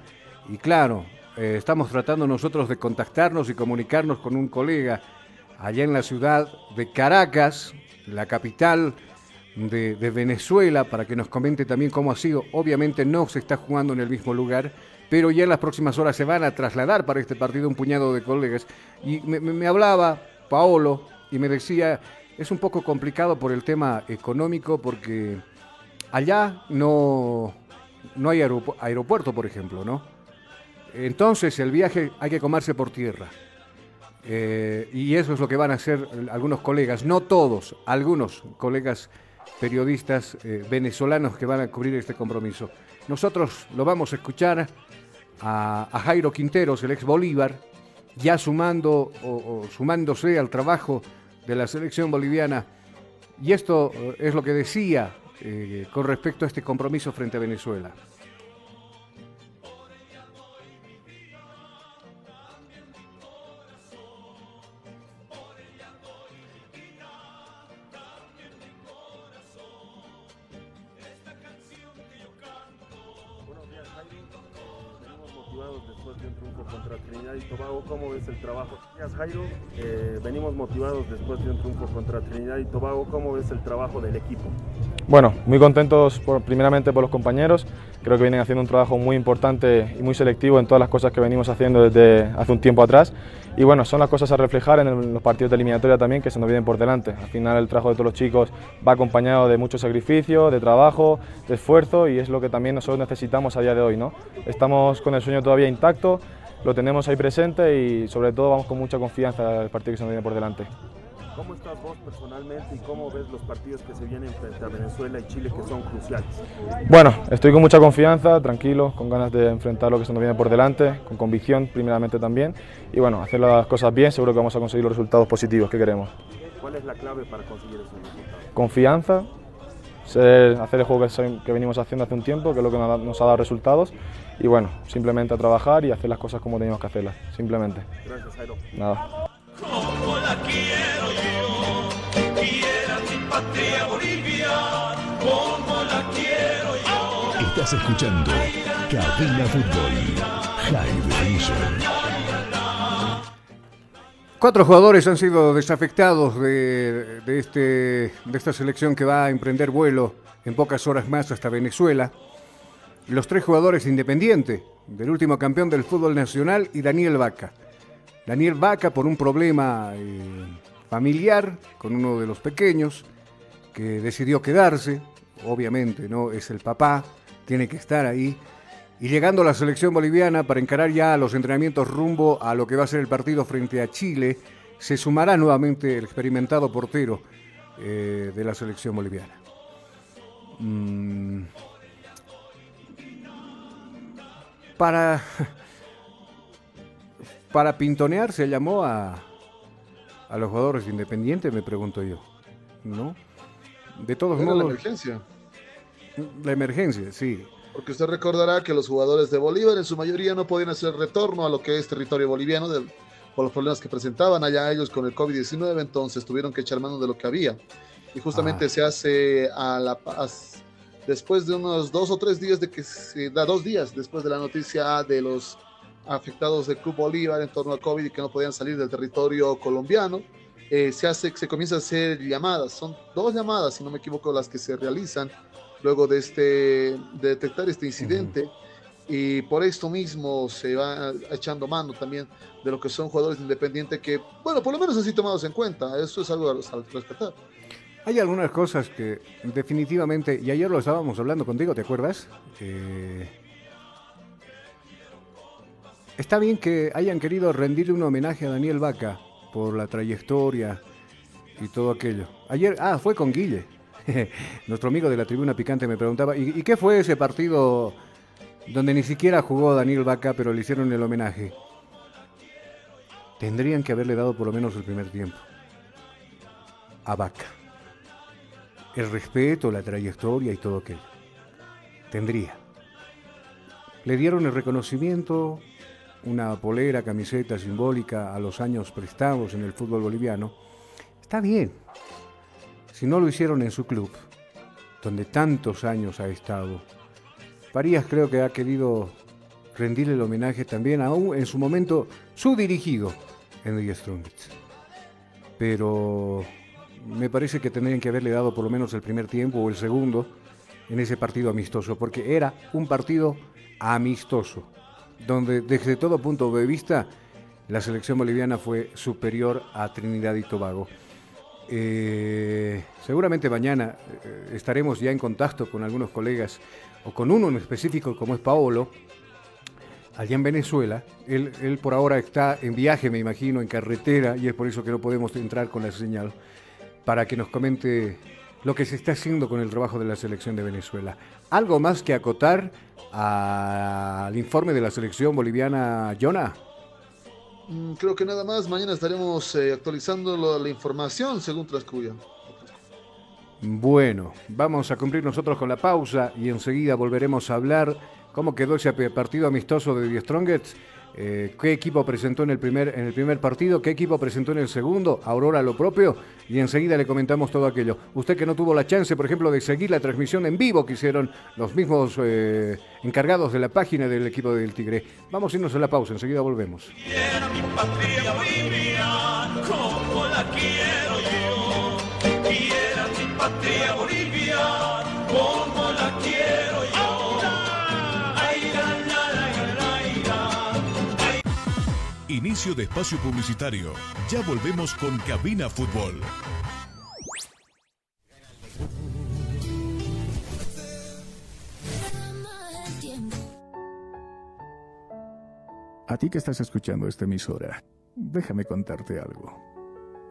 [0.49, 1.05] y claro,
[1.37, 5.01] eh, estamos tratando nosotros de contactarnos y comunicarnos con un colega
[5.59, 7.73] allá en la ciudad de Caracas,
[8.07, 8.93] la capital
[9.55, 12.43] de, Venezuela, para que nos comente también cómo ha sido.
[12.53, 14.73] Obviamente no se está jugando en el mismo lugar,
[15.11, 18.13] pero ya en las próximas horas se van a trasladar para este partido un puñado
[18.13, 18.65] de colegas.
[19.03, 21.99] Y me, hablaba Paolo y me decía,
[22.37, 25.37] es un poco complicado por el tema económico, porque
[26.13, 27.53] allá no,
[28.15, 30.01] no hay aeropuerto, por ejemplo, ¿no?
[30.93, 33.27] Entonces el viaje hay que comerse por tierra.
[34.23, 39.09] Eh, y eso es lo que van a hacer algunos colegas, no todos, algunos colegas
[39.59, 42.69] periodistas eh, venezolanos que van a cubrir este compromiso.
[43.09, 44.69] Nosotros lo vamos a escuchar
[45.41, 47.55] a, Jairo Quinteros, el ex Bolívar,
[48.15, 51.01] ya sumando o, sumándose al trabajo
[51.45, 52.65] de la selección boliviana.
[53.41, 55.15] Y esto eh, es lo que decía
[55.91, 57.91] con respecto a este compromiso frente a Venezuela.
[77.87, 78.77] ¿Cómo ves el trabajo?
[79.17, 79.41] Jairo,
[79.77, 83.99] eh, venimos motivados después de un triunfo contra Trinidad y Tobago, ¿cómo ves el trabajo
[84.01, 84.43] del equipo?
[85.07, 87.67] Bueno, muy contentos por, primeramente por los compañeros,
[88.03, 91.11] creo que vienen haciendo un trabajo muy importante y muy selectivo en todas las cosas
[91.11, 93.13] que venimos haciendo desde hace un tiempo atrás
[93.57, 96.39] y bueno, son las cosas a reflejar en los partidos de eliminatoria también que se
[96.39, 97.11] nos vienen por delante.
[97.11, 98.49] Al final el trabajo de todos los chicos
[98.87, 102.99] va acompañado de mucho sacrificio, de trabajo, de esfuerzo y es lo que también nosotros
[102.99, 103.97] necesitamos a día de hoy.
[103.97, 104.13] ¿no?
[104.45, 106.21] Estamos con el sueño todavía intacto,
[106.63, 110.03] lo tenemos ahí presente y sobre todo vamos con mucha confianza al partido que se
[110.03, 110.65] nos viene por delante.
[111.35, 115.17] ¿Cómo estás vos personalmente y cómo ves los partidos que se vienen frente a Venezuela
[115.19, 116.25] y Chile que son cruciales?
[116.89, 120.35] Bueno, estoy con mucha confianza, tranquilo, con ganas de enfrentar lo que se nos viene
[120.35, 122.53] por delante, con convicción primeramente también
[122.91, 125.77] y bueno, hacer las cosas bien, seguro que vamos a conseguir los resultados positivos que
[125.77, 126.09] queremos.
[126.59, 128.51] ¿Cuál es la clave para conseguir esos resultados?
[128.53, 129.23] Confianza,
[130.15, 131.07] hacer el juego
[131.45, 133.93] que, venimos haciendo hace un tiempo, que es lo que nos ha dado resultados.
[134.39, 137.81] Y bueno, simplemente a trabajar y hacer las cosas como teníamos que hacerlas, simplemente.
[138.05, 138.55] Gracias, Jairo.
[138.73, 139.29] Nada.
[139.59, 141.89] Como la quiero yo,
[142.33, 144.47] quiera mi patria Bolivia,
[145.19, 147.47] como la quiero yo.
[147.47, 148.31] Estás escuchando
[148.89, 150.25] Cabina Fútbol,
[150.71, 152.10] High Definition.
[154.41, 160.15] Cuatro jugadores han sido desafectados de, este, de esta selección que va a emprender vuelo
[160.45, 162.11] en pocas horas más hasta Venezuela.
[163.07, 167.53] Los tres jugadores independientes del último campeón del fútbol nacional y Daniel Vaca.
[168.25, 170.19] Daniel Vaca por un problema eh,
[170.89, 173.05] familiar con uno de los pequeños
[173.71, 175.03] que decidió quedarse,
[175.45, 176.31] obviamente, ¿no?
[176.31, 177.03] Es el papá,
[177.45, 178.35] tiene que estar ahí
[179.01, 182.75] y llegando a la selección boliviana para encarar ya los entrenamientos rumbo a lo que
[182.75, 184.37] va a ser el partido frente a Chile,
[184.77, 187.19] se sumará nuevamente el experimentado portero
[187.79, 189.33] eh, de la selección boliviana.
[190.59, 191.41] Mm.
[194.77, 195.19] Para,
[197.51, 199.15] para pintonear se llamó a,
[200.29, 202.21] a los jugadores independientes, me pregunto yo.
[202.83, 203.15] ¿No?
[204.05, 204.57] De todos modos.
[204.59, 205.21] La emergencia.
[206.43, 207.43] La emergencia, sí.
[207.73, 211.45] Porque usted recordará que los jugadores de Bolívar en su mayoría no podían hacer retorno
[211.45, 212.67] a lo que es territorio boliviano
[213.35, 216.99] por los problemas que presentaban allá ellos con el COVID-19, entonces tuvieron que echar mano
[216.99, 217.57] de lo que había.
[218.13, 218.69] Y justamente ah.
[218.69, 220.63] se hace a la paz
[221.07, 224.29] después de unos dos o tres días de que se da dos días después de
[224.29, 225.57] la noticia de los
[226.05, 229.59] afectados del Club Bolívar en torno al COVID y que no podían salir del territorio
[229.59, 230.21] colombiano.
[230.69, 234.31] Eh, se hace, se comienza a hacer llamadas, son dos llamadas, si no me equivoco,
[234.31, 235.29] las que se realizan
[235.83, 238.49] luego de, este, de detectar este incidente.
[239.07, 242.27] Y por esto mismo se va echando mano también
[242.63, 246.01] de lo que son jugadores independientes que, bueno, por lo menos así tomados en cuenta.
[246.01, 246.53] Eso es algo a
[246.93, 247.33] rescatar.
[248.05, 252.27] Hay algunas cosas que definitivamente, y ayer lo estábamos hablando contigo, ¿te acuerdas?
[252.59, 253.29] Eh,
[256.17, 259.19] está bien que hayan querido rendir un homenaje a Daniel Vaca
[259.53, 260.81] por la trayectoria
[261.59, 262.27] y todo aquello.
[262.49, 263.65] Ayer, ah, fue con Guille.
[264.67, 267.93] Nuestro amigo de la tribuna picante me preguntaba, ¿y, ¿y qué fue ese partido
[268.67, 271.53] donde ni siquiera jugó Daniel Vaca, pero le hicieron el homenaje?
[273.39, 275.37] Tendrían que haberle dado por lo menos el primer tiempo
[277.05, 277.45] a Vaca
[278.95, 280.99] el respeto, la trayectoria y todo aquello.
[282.11, 282.55] Tendría.
[284.03, 285.59] Le dieron el reconocimiento,
[286.23, 290.53] una polera, camiseta simbólica a los años prestados en el fútbol boliviano.
[291.21, 291.71] Está bien.
[293.01, 294.11] Si no lo hicieron en su club,
[295.01, 296.83] donde tantos años ha estado,
[297.73, 299.09] Farías creo que ha querido
[299.75, 303.11] rendir el homenaje también a un, en su momento su dirigido,
[303.65, 304.51] Henry Strongest.
[305.57, 306.45] Pero
[307.07, 309.75] me parece que tendrían que haberle dado por lo menos el primer tiempo o el
[309.75, 310.27] segundo
[310.87, 313.35] en ese partido amistoso, porque era un partido
[313.79, 314.67] amistoso,
[315.25, 317.07] donde desde todo punto de vista
[317.67, 320.87] la selección boliviana fue superior a Trinidad y Tobago.
[321.73, 323.95] Eh, seguramente mañana
[324.25, 326.59] eh, estaremos ya en contacto con algunos colegas
[327.05, 328.89] o con uno en específico como es Paolo,
[330.17, 331.03] allá en Venezuela.
[331.27, 334.83] Él, él por ahora está en viaje, me imagino, en carretera y es por eso
[334.83, 336.33] que no podemos entrar con la señal
[337.05, 338.17] para que nos comente
[338.65, 341.17] lo que se está haciendo con el trabajo de la selección de Venezuela.
[341.49, 342.69] ¿Algo más que acotar
[343.13, 346.53] al informe de la selección boliviana, Jonah?
[347.71, 348.67] Mm, Creo que nada más.
[348.67, 352.13] Mañana estaremos eh, actualizando la información según transcurra.
[353.61, 357.95] Bueno, vamos a cumplir nosotros con la pausa y enseguida volveremos a hablar
[358.33, 360.75] cómo quedó ese partido amistoso de The Strongest,
[361.15, 364.59] eh, qué equipo presentó en el, primer, en el primer partido, qué equipo presentó en
[364.59, 366.15] el segundo, Aurora lo propio,
[366.49, 367.97] y enseguida le comentamos todo aquello.
[368.13, 370.93] Usted que no tuvo la chance, por ejemplo, de seguir la transmisión en vivo que
[370.93, 375.03] hicieron los mismos eh, encargados de la página del equipo del Tigre.
[375.31, 376.91] Vamos a irnos a la pausa, enseguida volvemos.
[383.41, 386.80] Patria Bolivia, como la quiero
[392.41, 393.93] Inicio de espacio publicitario.
[394.27, 396.19] Ya volvemos con Cabina Fútbol.
[406.07, 407.83] A ti que estás escuchando esta emisora,
[408.15, 409.55] déjame contarte algo.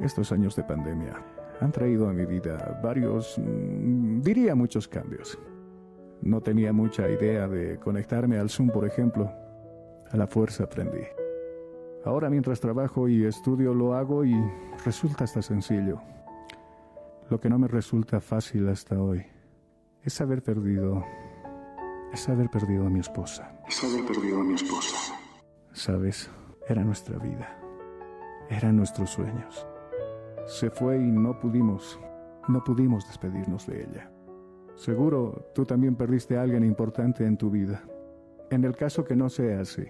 [0.00, 1.14] Estos años de pandemia
[1.60, 5.38] han traído a mi vida varios, mm, diría muchos cambios.
[6.22, 9.30] No tenía mucha idea de conectarme al Zoom, por ejemplo.
[10.10, 11.06] A la fuerza aprendí.
[12.04, 14.34] Ahora mientras trabajo y estudio lo hago y
[14.84, 16.00] resulta hasta sencillo.
[17.28, 19.24] Lo que no me resulta fácil hasta hoy
[20.02, 21.04] es haber perdido,
[22.12, 23.52] es haber perdido a mi esposa.
[23.68, 24.96] Es haber perdido a mi esposa.
[25.72, 26.30] Sabes,
[26.66, 27.56] era nuestra vida.
[28.48, 29.66] Eran nuestros sueños.
[30.46, 32.00] Se fue y no pudimos,
[32.48, 34.10] no pudimos despedirnos de ella.
[34.74, 37.84] Seguro tú también perdiste a alguien importante en tu vida.
[38.50, 39.84] En el caso que no sea así,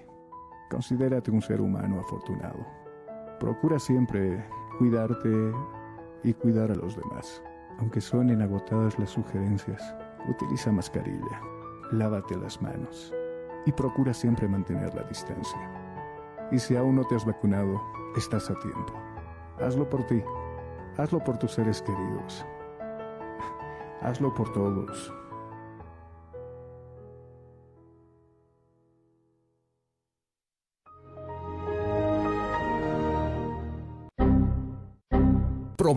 [0.71, 2.65] considérate un ser humano afortunado.
[3.39, 4.43] Procura siempre
[4.79, 5.53] cuidarte
[6.23, 7.43] y cuidar a los demás.
[7.79, 9.95] Aunque suenen agotadas las sugerencias,
[10.29, 11.41] utiliza mascarilla,
[11.91, 13.13] lávate las manos
[13.67, 15.61] y procura siempre mantener la distancia.
[16.51, 17.81] Y si aún no te has vacunado,
[18.17, 18.93] estás a tiempo.
[19.61, 20.23] Hazlo por ti,
[20.97, 22.45] hazlo por tus seres queridos,
[24.03, 25.13] hazlo por todos.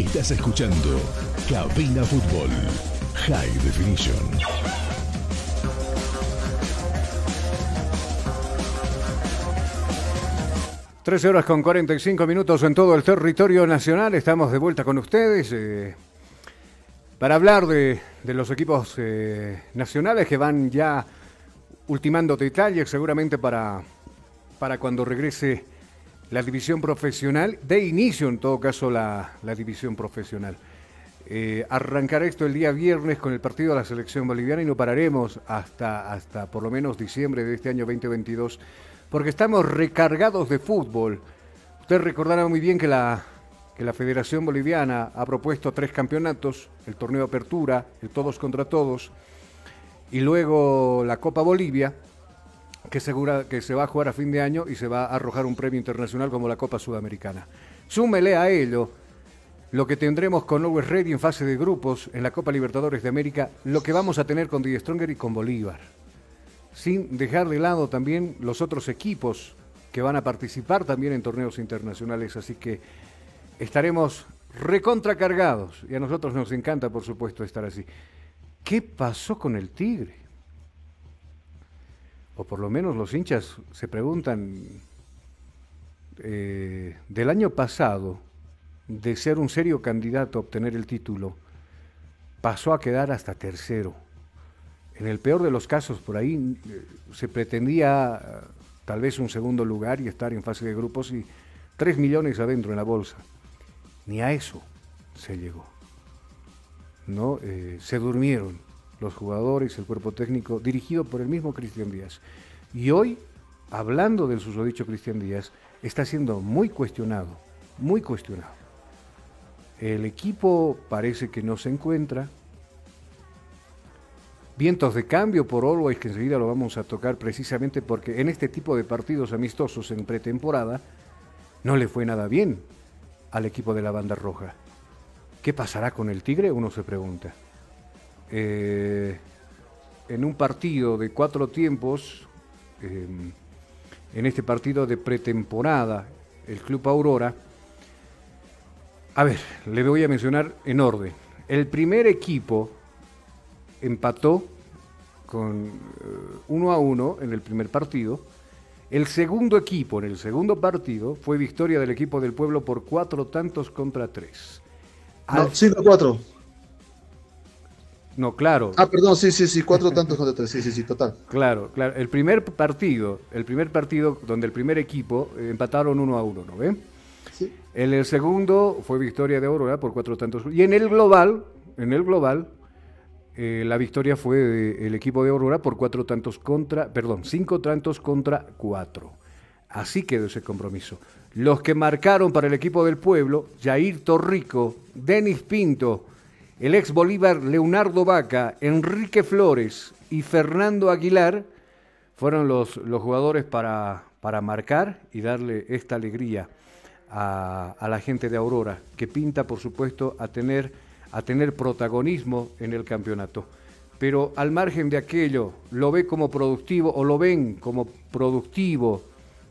[0.00, 0.98] Estás escuchando
[1.46, 2.48] Cabina Fútbol
[3.16, 4.16] High Definition.
[11.02, 14.14] Trece horas con 45 minutos en todo el territorio nacional.
[14.14, 15.94] Estamos de vuelta con ustedes eh,
[17.18, 21.04] para hablar de, los equipos eh, nacionales que van ya
[21.88, 23.82] ultimando detalles seguramente para,
[24.58, 25.62] para cuando regrese
[26.30, 30.56] la división profesional, de inicio en todo caso la, la división profesional.
[31.26, 31.66] Eh,
[32.22, 36.12] esto el día viernes con el partido de la selección boliviana y no pararemos hasta,
[36.12, 38.60] hasta por lo menos diciembre de este año 2022,
[39.08, 41.20] porque estamos recargados de fútbol.
[41.80, 43.24] Usted recordará muy bien que la,
[43.76, 48.64] que la Federación Boliviana ha propuesto tres campeonatos, el torneo de apertura, el todos contra
[48.64, 49.10] todos,
[50.12, 51.92] y luego la Copa Bolivia,
[52.90, 55.14] que, segura, que se va a jugar a fin de año y se va a
[55.14, 57.46] arrojar un premio internacional como la Copa Sudamericana.
[57.88, 58.90] Súmele a ello
[59.72, 63.08] lo que tendremos con Always Ready en fase de grupos en la Copa Libertadores de
[63.08, 65.80] América, lo que vamos a tener con Die Stronger y con Bolívar.
[66.72, 69.54] Sin dejar de lado también los otros equipos
[69.92, 72.80] que van a participar también en torneos internacionales, así que
[73.58, 74.26] estaremos
[74.60, 77.84] recontracargados y a nosotros nos encanta, por supuesto, estar así.
[78.64, 80.19] ¿Qué pasó con el Tigre?
[82.40, 84.64] O por lo menos los hinchas se preguntan,
[86.20, 88.18] eh, del año pasado,
[88.88, 91.36] de ser un serio candidato a obtener el título,
[92.40, 93.94] pasó a quedar hasta tercero.
[94.94, 98.46] En el peor de los casos, por ahí eh, se pretendía eh,
[98.86, 101.26] tal vez un segundo lugar y estar en fase de grupos y
[101.76, 103.18] tres millones adentro en la bolsa.
[104.06, 104.62] Ni a eso
[105.14, 105.66] se llegó.
[107.06, 107.38] ¿no?
[107.80, 108.69] Se durmieron
[109.00, 112.20] los jugadores, el cuerpo técnico, dirigido por el mismo Cristian Díaz.
[112.72, 113.18] Y hoy,
[113.70, 117.28] hablando del susodicho Cristian Díaz, está siendo muy cuestionado,
[117.78, 118.52] muy cuestionado.
[119.80, 122.28] El equipo parece que no se encuentra.
[124.58, 128.48] Vientos de cambio por Always, que enseguida lo vamos a tocar precisamente porque en este
[128.48, 130.82] tipo de partidos amistosos en pretemporada
[131.64, 132.60] no le fue nada bien
[133.30, 134.52] al equipo de la banda roja.
[135.42, 136.52] ¿Qué pasará con el Tigre?
[136.52, 137.32] Uno se pregunta.
[138.30, 139.18] Eh,
[140.08, 142.26] en un partido de cuatro tiempos,
[142.82, 143.06] eh,
[144.14, 146.06] en este partido de pretemporada,
[146.46, 147.34] el Club Aurora,
[149.14, 151.12] a ver, le voy a mencionar en orden.
[151.48, 152.70] El primer equipo
[153.82, 154.44] empató
[155.26, 155.70] con eh,
[156.48, 158.20] uno a uno en el primer partido.
[158.90, 163.26] El segundo equipo en el segundo partido fue victoria del equipo del pueblo por cuatro
[163.26, 164.60] tantos contra tres.
[165.32, 166.18] No, Al- 5-4.
[168.20, 168.72] No, claro.
[168.76, 171.14] Ah, perdón, sí, sí, sí, cuatro tantos contra tres, sí, sí, sí, total.
[171.26, 171.96] Claro, claro.
[171.96, 176.44] El primer partido, el primer partido donde el primer equipo eh, empataron uno a uno,
[176.46, 176.76] ¿no ve?
[177.32, 177.50] Sí.
[177.72, 180.42] En el segundo fue victoria de Aurora por cuatro tantos.
[180.52, 181.46] Y en el global,
[181.78, 182.48] en el global,
[183.36, 188.00] eh, la victoria fue del equipo de Aurora por cuatro tantos contra, perdón, cinco tantos
[188.00, 189.12] contra cuatro.
[189.70, 190.98] Así quedó ese compromiso.
[191.32, 196.04] Los que marcaron para el equipo del pueblo, Jair Torrico, Denis Pinto,
[196.60, 201.42] el ex Bolívar Leonardo Vaca, Enrique Flores y Fernando Aguilar,
[202.16, 206.50] fueron los, los jugadores para, para marcar y darle esta alegría
[207.10, 210.70] a, a la gente de Aurora, que pinta, por supuesto, a tener,
[211.12, 213.46] a tener protagonismo en el campeonato.
[213.98, 219.02] Pero al margen de aquello, lo ve como productivo o lo ven como productivo,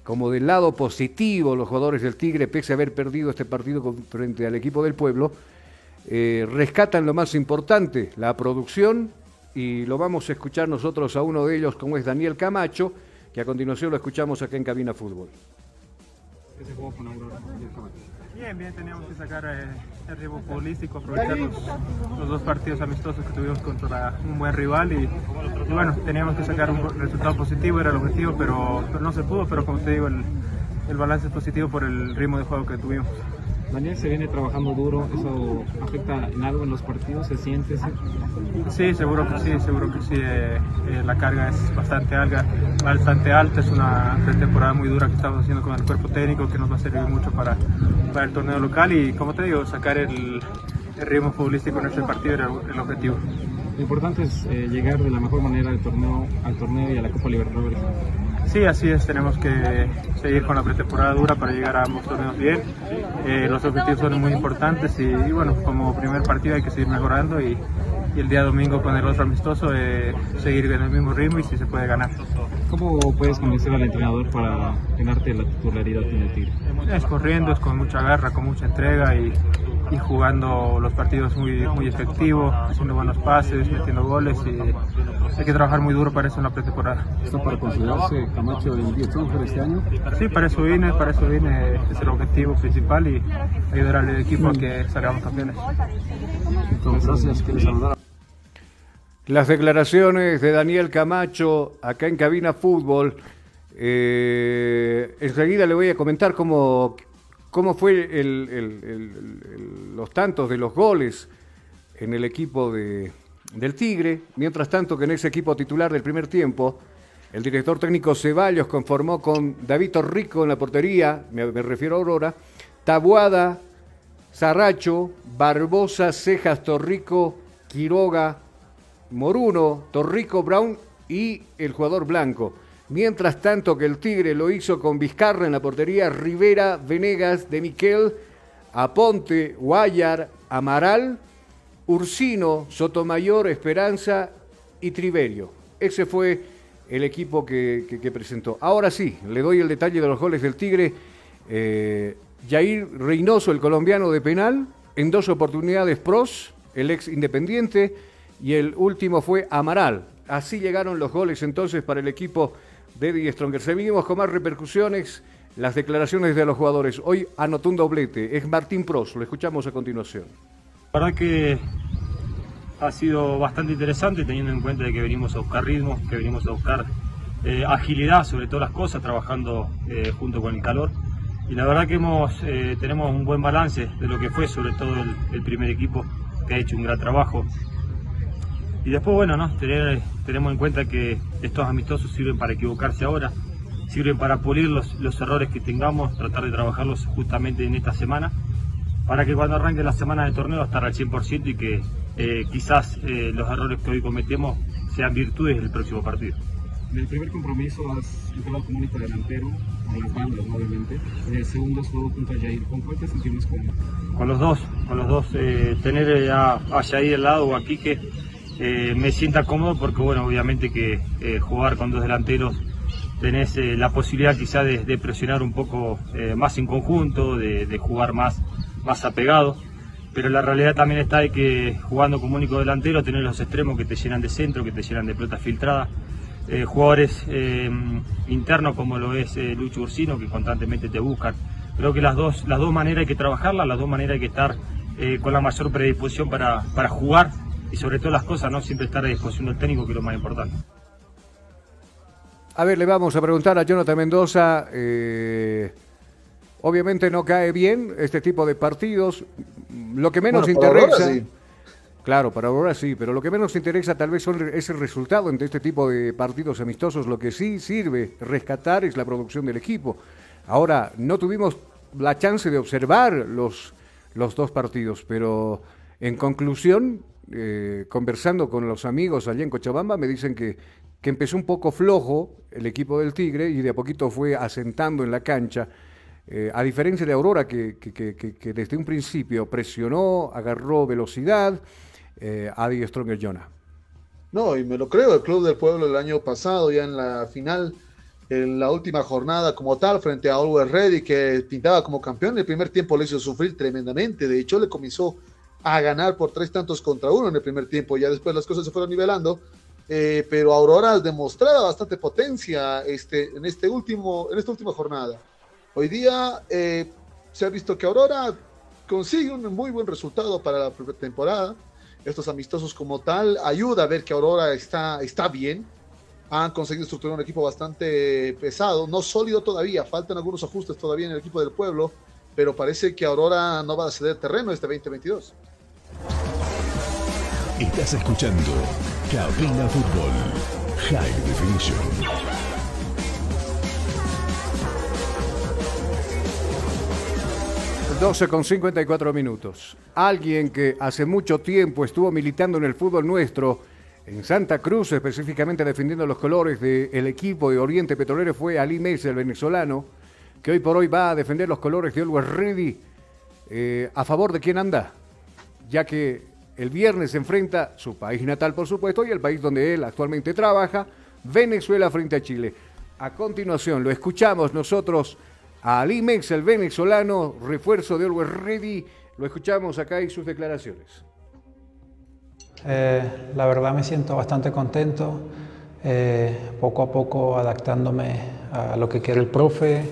[0.04, 4.46] como del lado positivo los jugadores del Tigre, pese a haber perdido este partido frente
[4.46, 5.32] al equipo del pueblo,
[6.08, 9.12] eh, rescatan lo más importante, la producción,
[9.56, 12.94] y lo vamos a escuchar nosotros a uno de ellos, como es Daniel Camacho,
[13.34, 15.30] que a continuación lo escuchamos acá en Cabina Fútbol.
[16.60, 17.40] Ese juego con Aurora.
[18.36, 19.66] Bien, bien, teníamos que sacar eh,
[20.08, 21.52] el ritmo futbolístico, aprovechar los,
[22.20, 26.46] los dos partidos amistosos que tuvimos contra un buen rival y, y bueno, teníamos que
[26.46, 29.92] sacar un resultado positivo, era el objetivo, pero, pero no se pudo, pero como te
[29.92, 30.24] digo, el,
[30.88, 33.08] el balance es positivo por el ritmo de juego que tuvimos.
[33.72, 37.28] Daniel se viene trabajando duro, ¿eso afecta en algo en los partidos?
[37.28, 37.78] ¿Se siente?
[37.78, 37.86] ¿Se-
[38.70, 40.16] Sí, seguro que sí, seguro que sí.
[40.16, 40.58] eh,
[40.90, 42.46] eh, la carga es bastante alta,
[42.84, 46.58] bastante alta, es una pretemporada muy dura que estamos haciendo con el cuerpo técnico que
[46.58, 47.56] nos va a servir mucho para,
[48.12, 50.42] para el torneo local y como te digo, sacar el,
[51.00, 53.18] el ritmo futbolístico en este partido era el, el objetivo.
[53.76, 57.02] Lo importante es eh, llegar de la mejor manera al torneo, al torneo y a
[57.04, 57.78] la Copa Libertadores.
[58.52, 59.88] Sí, así es, tenemos que
[60.20, 62.64] seguir con la pretemporada dura para llegar a ambos torneos bien.
[63.28, 67.40] Eh, los objetivos son muy importantes y, bueno, como primer partido hay que seguir mejorando
[67.40, 67.56] y,
[68.16, 71.44] y el día domingo con el otro amistoso eh, seguir en el mismo ritmo y
[71.44, 72.10] si se puede ganar.
[72.70, 76.54] ¿Cómo puedes convencer al entrenador para ganarte la titularidad en el Tigre?
[76.94, 79.34] Es corriendo, es con mucha garra, con mucha entrega y,
[79.92, 84.60] y jugando los partidos muy, muy efectivo, haciendo buenos pases, metiendo goles y
[85.38, 87.06] hay que trabajar muy duro para eso en la pretemporada.
[87.24, 89.82] ¿Está para considerarse Camacho el 10 de este año?
[90.18, 93.24] Sí, para eso vine, para eso vine, es el objetivo principal y
[93.74, 95.56] ayudar al equipo a que salgamos campeones.
[96.72, 98.09] Entonces, gracias, quiero saludar a
[99.30, 103.16] Las declaraciones de Daniel Camacho acá en Cabina Fútbol.
[103.76, 106.98] Eh, enseguida le voy a comentar cómo,
[107.52, 108.10] cómo fue
[109.94, 111.30] los tantos de los goles
[112.00, 113.12] en el equipo de,
[113.54, 114.20] del Tigre.
[114.38, 116.80] Mientras tanto que en ese equipo titular del primer tiempo,
[117.32, 122.00] el director técnico Ceballos conformó con David Torrico en la portería, me, me refiero a
[122.00, 122.34] Aurora,
[122.84, 123.60] Tabuada,
[124.34, 127.36] Zarracho, Barbosa, Cejas, Torrico,
[127.68, 128.49] Quiroga,
[129.12, 132.54] Moruno, Torrico, Brown y el jugador blanco.
[132.90, 137.62] Mientras tanto que el Tigre lo hizo con Vizcarra en la portería, Rivera, Venegas, De
[137.62, 138.14] Miquel,
[138.74, 141.20] Aponte, Guayar, Amaral,
[141.86, 144.32] Ursino, Sotomayor, Esperanza
[144.82, 145.52] y Triverio.
[145.80, 146.42] Ese fue
[146.90, 148.58] el equipo que, presentó.
[148.60, 150.92] Ahora sí, le doy el detalle de los goles del Tigre.
[151.48, 152.18] Eh,
[152.50, 157.96] Jair Reynoso, el colombiano de penal, en dos oportunidades pros, el ex independiente,
[158.42, 160.06] y el último fue Amaral.
[160.28, 162.54] Así llegaron los goles entonces para el equipo
[163.00, 163.62] de Die Stronger.
[163.62, 165.24] Seguimos con más repercusiones
[165.56, 167.02] las declaraciones de los jugadores.
[167.04, 170.26] Hoy anotó un doblete, es Martín Pros, lo escuchamos a continuación.
[170.94, 171.60] La verdad que
[172.80, 176.48] ha sido bastante interesante teniendo en cuenta de que venimos a buscar ritmo, que venimos
[176.48, 176.86] a buscar
[177.44, 180.92] eh, agilidad sobre todas las cosas, trabajando eh, junto con el calor.
[181.50, 184.72] Y la verdad que hemos, eh, tenemos un buen balance de lo que fue sobre
[184.74, 184.94] todo
[185.34, 186.06] el primer equipo,
[186.48, 187.46] que ha hecho un gran trabajo.
[188.90, 189.52] Y después, bueno, ¿no?
[189.58, 193.32] Tener- tenemos en cuenta que estos amistosos sirven para equivocarse ahora,
[193.88, 198.32] sirven para pulir los, los errores que tengamos, tratar de trabajarlos justamente en esta semana,
[199.06, 201.84] para que cuando arranque la semana de torneo estar al 100% y que
[202.18, 204.58] eh, quizás eh, los errores que hoy cometemos
[204.96, 206.36] sean virtudes del próximo partido.
[206.92, 209.52] En el primer compromiso has entrado como único delantero,
[209.86, 211.00] con las bandas, obviamente.
[211.28, 212.64] En el segundo has jugado junto a Jair.
[212.64, 213.74] ¿Con cuál te cómodo?
[214.18, 217.56] Con los dos, con los dos, eh, tener eh, a, a Yair al lado o
[217.56, 218.00] a Quique
[218.62, 222.62] eh, me sienta cómodo porque bueno, obviamente que eh, jugar con dos delanteros
[223.22, 225.98] tenés eh, la posibilidad quizá de, presionar un poco
[226.36, 228.42] más en conjunto, de, jugar más,
[228.84, 229.58] más apegado.
[230.14, 233.86] Pero la realidad también está de que jugando como único delantero tenés los extremos que
[233.86, 235.88] te llenan de centro, que te llenan de pelota filtrada.
[236.66, 237.28] Jugadores
[238.28, 241.36] internos como lo es Lucho Ursino que constantemente te buscan.
[241.78, 244.26] Creo que las dos, las dos maneras hay que trabajarlas, las dos maneras hay que
[244.26, 244.56] estar
[245.22, 247.30] con la mayor predisposición para, para jugar
[247.72, 250.02] y sobre todo las cosas, no siempre estar a disposición del técnico, que es lo
[250.02, 250.56] más importante.
[252.56, 254.68] A ver, le vamos a preguntar a Jonathan Mendoza.
[254.74, 255.74] eh,
[256.62, 259.24] obviamente no cae bien este tipo de partidos.
[259.96, 261.14] Lo que menos Bueno, ahora interesa.
[261.14, 261.26] sí.
[262.04, 265.30] Claro, para ahora sí, pero lo que menos interesa tal vez son, es el resultado
[265.30, 267.06] entre este tipo de partidos amistosos.
[267.08, 269.98] Lo que sí sirve rescatar es la producción del equipo.
[270.48, 271.58] Ahora, no tuvimos
[271.98, 273.74] la chance de observar los,
[274.16, 275.62] los dos partidos, pero
[276.00, 277.02] en conclusión,
[277.32, 280.58] eh, conversando con los amigos allá en Cochabamba, me dicen que,
[281.02, 285.04] que empezó un poco flojo el equipo del Tigre y de a poquito fue asentando
[285.04, 285.68] en la cancha.
[286.28, 291.60] Eh, a diferencia de Aurora, que, que- desde un principio presionó, agarró velocidad,
[292.20, 293.50] eh, Adi Stronger Jonah.
[294.32, 297.26] No, y me lo creo, el Club del Pueblo el año pasado, ya en la
[297.26, 297.74] final,
[298.30, 302.46] en la última jornada como tal, frente a Always Ready, que pintaba como campeón, el
[302.46, 305.16] primer tiempo le hizo sufrir tremendamente, de hecho le comenzó
[305.64, 308.66] a ganar por tres tantos contra uno en el primer tiempo, ya después las cosas
[308.66, 309.40] se fueron nivelando,
[309.88, 315.20] eh, pero Aurora demostraba bastante potencia este, en, este último, en esta última jornada.
[315.74, 316.92] Hoy día eh,
[317.32, 318.36] se ha visto que Aurora
[318.88, 321.56] consigue un muy buen resultado para la temporada.
[322.06, 325.66] Estos amistosos como tal ayuda a ver que Aurora está, está bien.
[326.30, 331.14] Han conseguido estructurar un equipo bastante pesado, no sólido todavía, faltan algunos ajustes todavía en
[331.14, 331.92] el equipo del pueblo,
[332.36, 335.34] pero parece que Aurora no va a ceder terreno este 2022.
[337.60, 338.52] Estás escuchando
[339.12, 340.12] Cabina Fútbol
[340.90, 342.30] High Definition.
[348.00, 349.76] 12 con 54 minutos.
[349.96, 353.60] Alguien que hace mucho tiempo estuvo militando en el fútbol nuestro,
[354.06, 359.10] en Santa Cruz, específicamente defendiendo los colores del equipo de Oriente Petrolero, fue Ali Mesa,
[359.10, 359.84] el venezolano,
[360.42, 362.80] que hoy por hoy va a defender los colores de Always Ready.
[363.50, 364.94] Eh, ¿A favor de quién anda?
[365.70, 369.76] Ya que el viernes se enfrenta su país natal, por supuesto, y el país donde
[369.76, 370.86] él actualmente trabaja,
[371.24, 372.54] Venezuela frente a Chile.
[373.00, 375.18] A continuación, lo escuchamos nosotros
[375.62, 378.86] a Ali Mex, el venezolano, refuerzo de Always Ready.
[379.18, 381.06] Lo escuchamos acá y sus declaraciones.
[382.66, 383.02] Eh,
[383.36, 385.22] la verdad me siento bastante contento,
[385.84, 388.20] eh, poco a poco adaptándome
[388.52, 389.84] a lo que quiere el profe,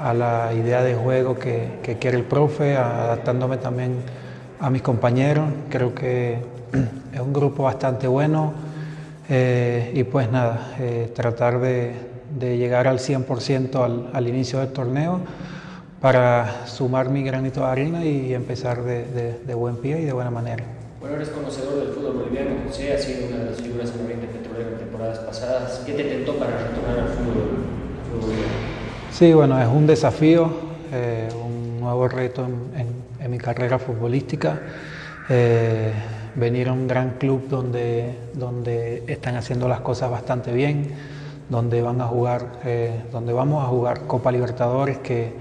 [0.00, 4.02] a la idea de juego que, que quiere el profe, adaptándome también
[4.60, 5.46] a mis compañeros.
[5.68, 6.38] Creo que
[7.14, 8.52] es un grupo bastante bueno
[9.28, 11.92] eh, y pues nada, eh, tratar de,
[12.38, 15.20] de llegar al 100% al, al inicio del torneo
[16.00, 20.12] para sumar mi granito de arena y empezar de, de- de buen pie y de
[20.12, 20.64] buena manera.
[21.00, 24.26] Bueno, eres conocedor del fútbol boliviano, José, ha sido una de las figuras en Oriente
[24.26, 25.82] Petrolero en temporadas pasadas.
[25.86, 27.64] ¿Qué te tentó para retornar al fútbol?
[28.10, 28.52] fútbol boliviano?
[29.12, 30.50] Sí, bueno, es un desafío,
[30.92, 32.86] eh, un nuevo reto en- en
[33.30, 34.60] mi carrera futbolística.
[35.28, 35.92] Eh,
[36.34, 40.88] venir a un gran club donde, donde están haciendo las cosas bastante bien,
[41.48, 45.32] donde van a jugar, eh, donde vamos a jugar Copa Libertadores, que,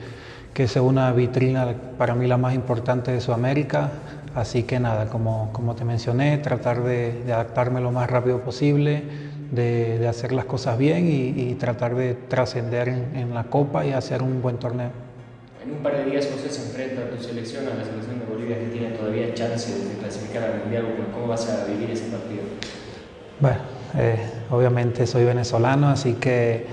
[0.53, 3.91] que es una vitrina para mí la más importante de Sudamérica.
[4.35, 9.03] Así que nada, como, como te mencioné, tratar de, adaptarme lo más rápido posible,
[9.51, 14.21] de, hacer las cosas bien y, tratar de trascender en, en la Copa y hacer
[14.21, 15.08] un buen torneo.
[15.61, 18.25] En un par de días José se enfrenta a tu selección, a la selección de
[18.25, 20.85] Bolivia que tiene todavía chance de clasificar al Mundial.
[21.13, 22.43] ¿Cómo vas a vivir ese partido?
[23.41, 23.59] Bueno,
[23.97, 26.65] eh, obviamente soy venezolano, así que,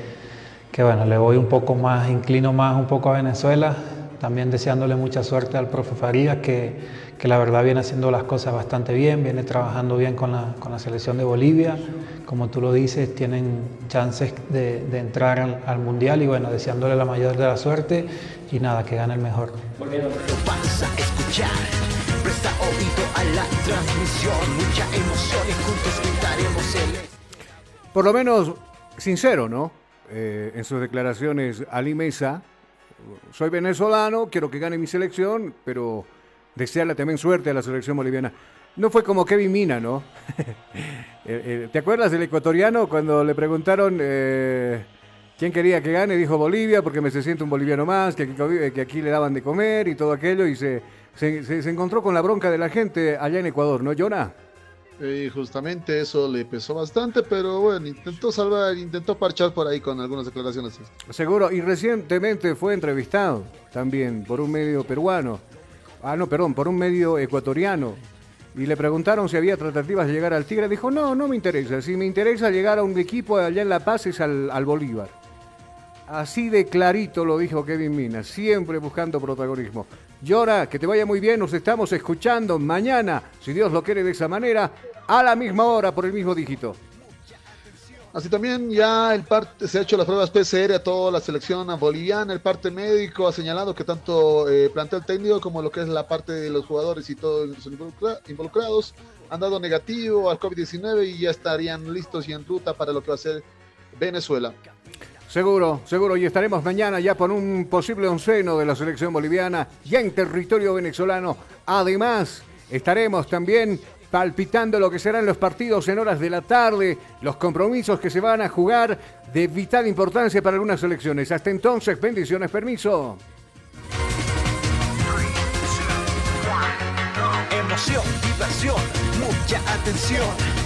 [0.71, 3.75] que bueno, le voy un poco más, inclino más un poco a Venezuela,
[4.19, 6.77] también deseándole mucha suerte al profe Farías, que,
[7.19, 10.73] que la verdad viene haciendo las cosas bastante bien, viene trabajando bien con la, con
[10.73, 11.77] la selección de Bolivia,
[12.25, 16.97] como tú lo dices, tienen chances de, de entrar al, al Mundial y bueno, deseándole
[16.97, 18.07] la mayor de la suerte
[18.51, 19.53] y nada, que gane el mejor.
[19.79, 21.51] Lo vas a escuchar.
[22.23, 24.35] Presta oído a la transmisión.
[24.57, 27.93] Mucha emoción y juntos gritaremos el.
[27.93, 28.53] Por lo menos
[28.99, 29.71] sincero, ¿no?
[30.11, 32.43] Eh, en sus declaraciones, Ali Mesa,
[33.33, 36.05] soy venezolano, quiero que gane mi selección, pero
[36.55, 38.33] desearle también suerte a la selección boliviana.
[38.77, 40.03] No fue como Kevin Mina, ¿no?
[41.29, 44.85] Eh, eh, ¿Te acuerdas del ecuatoriano cuando le preguntaron eh,
[45.37, 46.15] quién quería que gane?
[46.17, 48.23] Dijo Bolivia, porque me se siente un boliviano más, que
[48.81, 50.83] aquí, le daban de comer y todo aquello, y se,
[51.17, 54.33] se- se encontró con la bronca de la gente allá en Ecuador, ¿no, Jonah?
[54.99, 60.01] Y justamente eso le pesó bastante, pero bueno, intentó salvar, intentó parchar por ahí con
[60.01, 60.81] algunas declaraciones.
[61.11, 65.39] Seguro, y recientemente fue entrevistado también por un medio peruano.
[66.03, 67.95] Ah, no, perdón, por un medio ecuatoriano.
[68.57, 70.67] Y le preguntaron si había tratativas de llegar al Tigre.
[70.67, 71.83] Dijo, no, no me interesa.
[71.83, 75.11] Si me interesa llegar a un equipo allá en La Paz es al, al Bolívar.
[76.09, 79.87] Así de clarito lo dijo Kevin Mina, siempre buscando protagonismo.
[80.23, 84.13] Llora, que te vaya muy bien, nos estamos escuchando mañana, si Dios lo quiere de
[84.13, 84.73] esa manera,
[85.07, 86.75] a la misma hora por el mismo dígito.
[88.15, 91.67] Así también ya el parte, se ha hecho las pruebas PCR a toda la selección
[91.79, 92.33] boliviana.
[92.33, 96.09] El parte médico ha señalado que tanto eh, plantel técnico como lo que es la
[96.09, 98.95] parte de los jugadores y todos los involucra- involucrados
[99.29, 103.09] han dado negativo al COVID-19 y ya estarían listos y en ruta para lo que
[103.09, 103.43] va a ser
[104.01, 104.55] Venezuela.
[105.37, 110.01] Seguro, seguro, y estaremos mañana ya por un posible onceno de la selección boliviana, ya
[110.01, 111.37] en territorio venezolano.
[111.67, 113.79] Además, estaremos también
[114.11, 118.19] palpitando lo que serán los partidos en horas de la tarde, los compromisos que se
[118.19, 118.99] van a jugar
[119.31, 121.31] de vital importancia para algunas selecciones.
[121.31, 123.19] Hasta entonces, bendiciones, permiso.
[127.51, 128.81] Emoción, diversión,
[129.21, 130.66] mucha atención.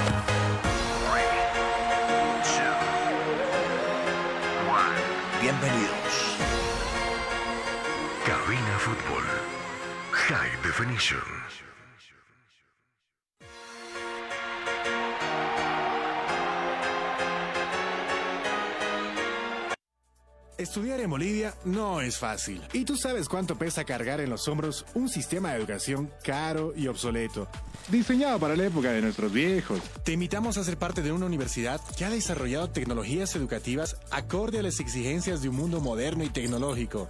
[10.71, 11.19] Definition.
[20.57, 22.61] Estudiar en Bolivia no es fácil.
[22.71, 26.87] Y tú sabes cuánto pesa cargar en los hombros un sistema de educación caro y
[26.87, 27.49] obsoleto.
[27.89, 29.81] Diseñado para la época de nuestros viejos.
[30.05, 34.63] Te invitamos a ser parte de una universidad que ha desarrollado tecnologías educativas acorde a
[34.63, 37.09] las exigencias de un mundo moderno y tecnológico.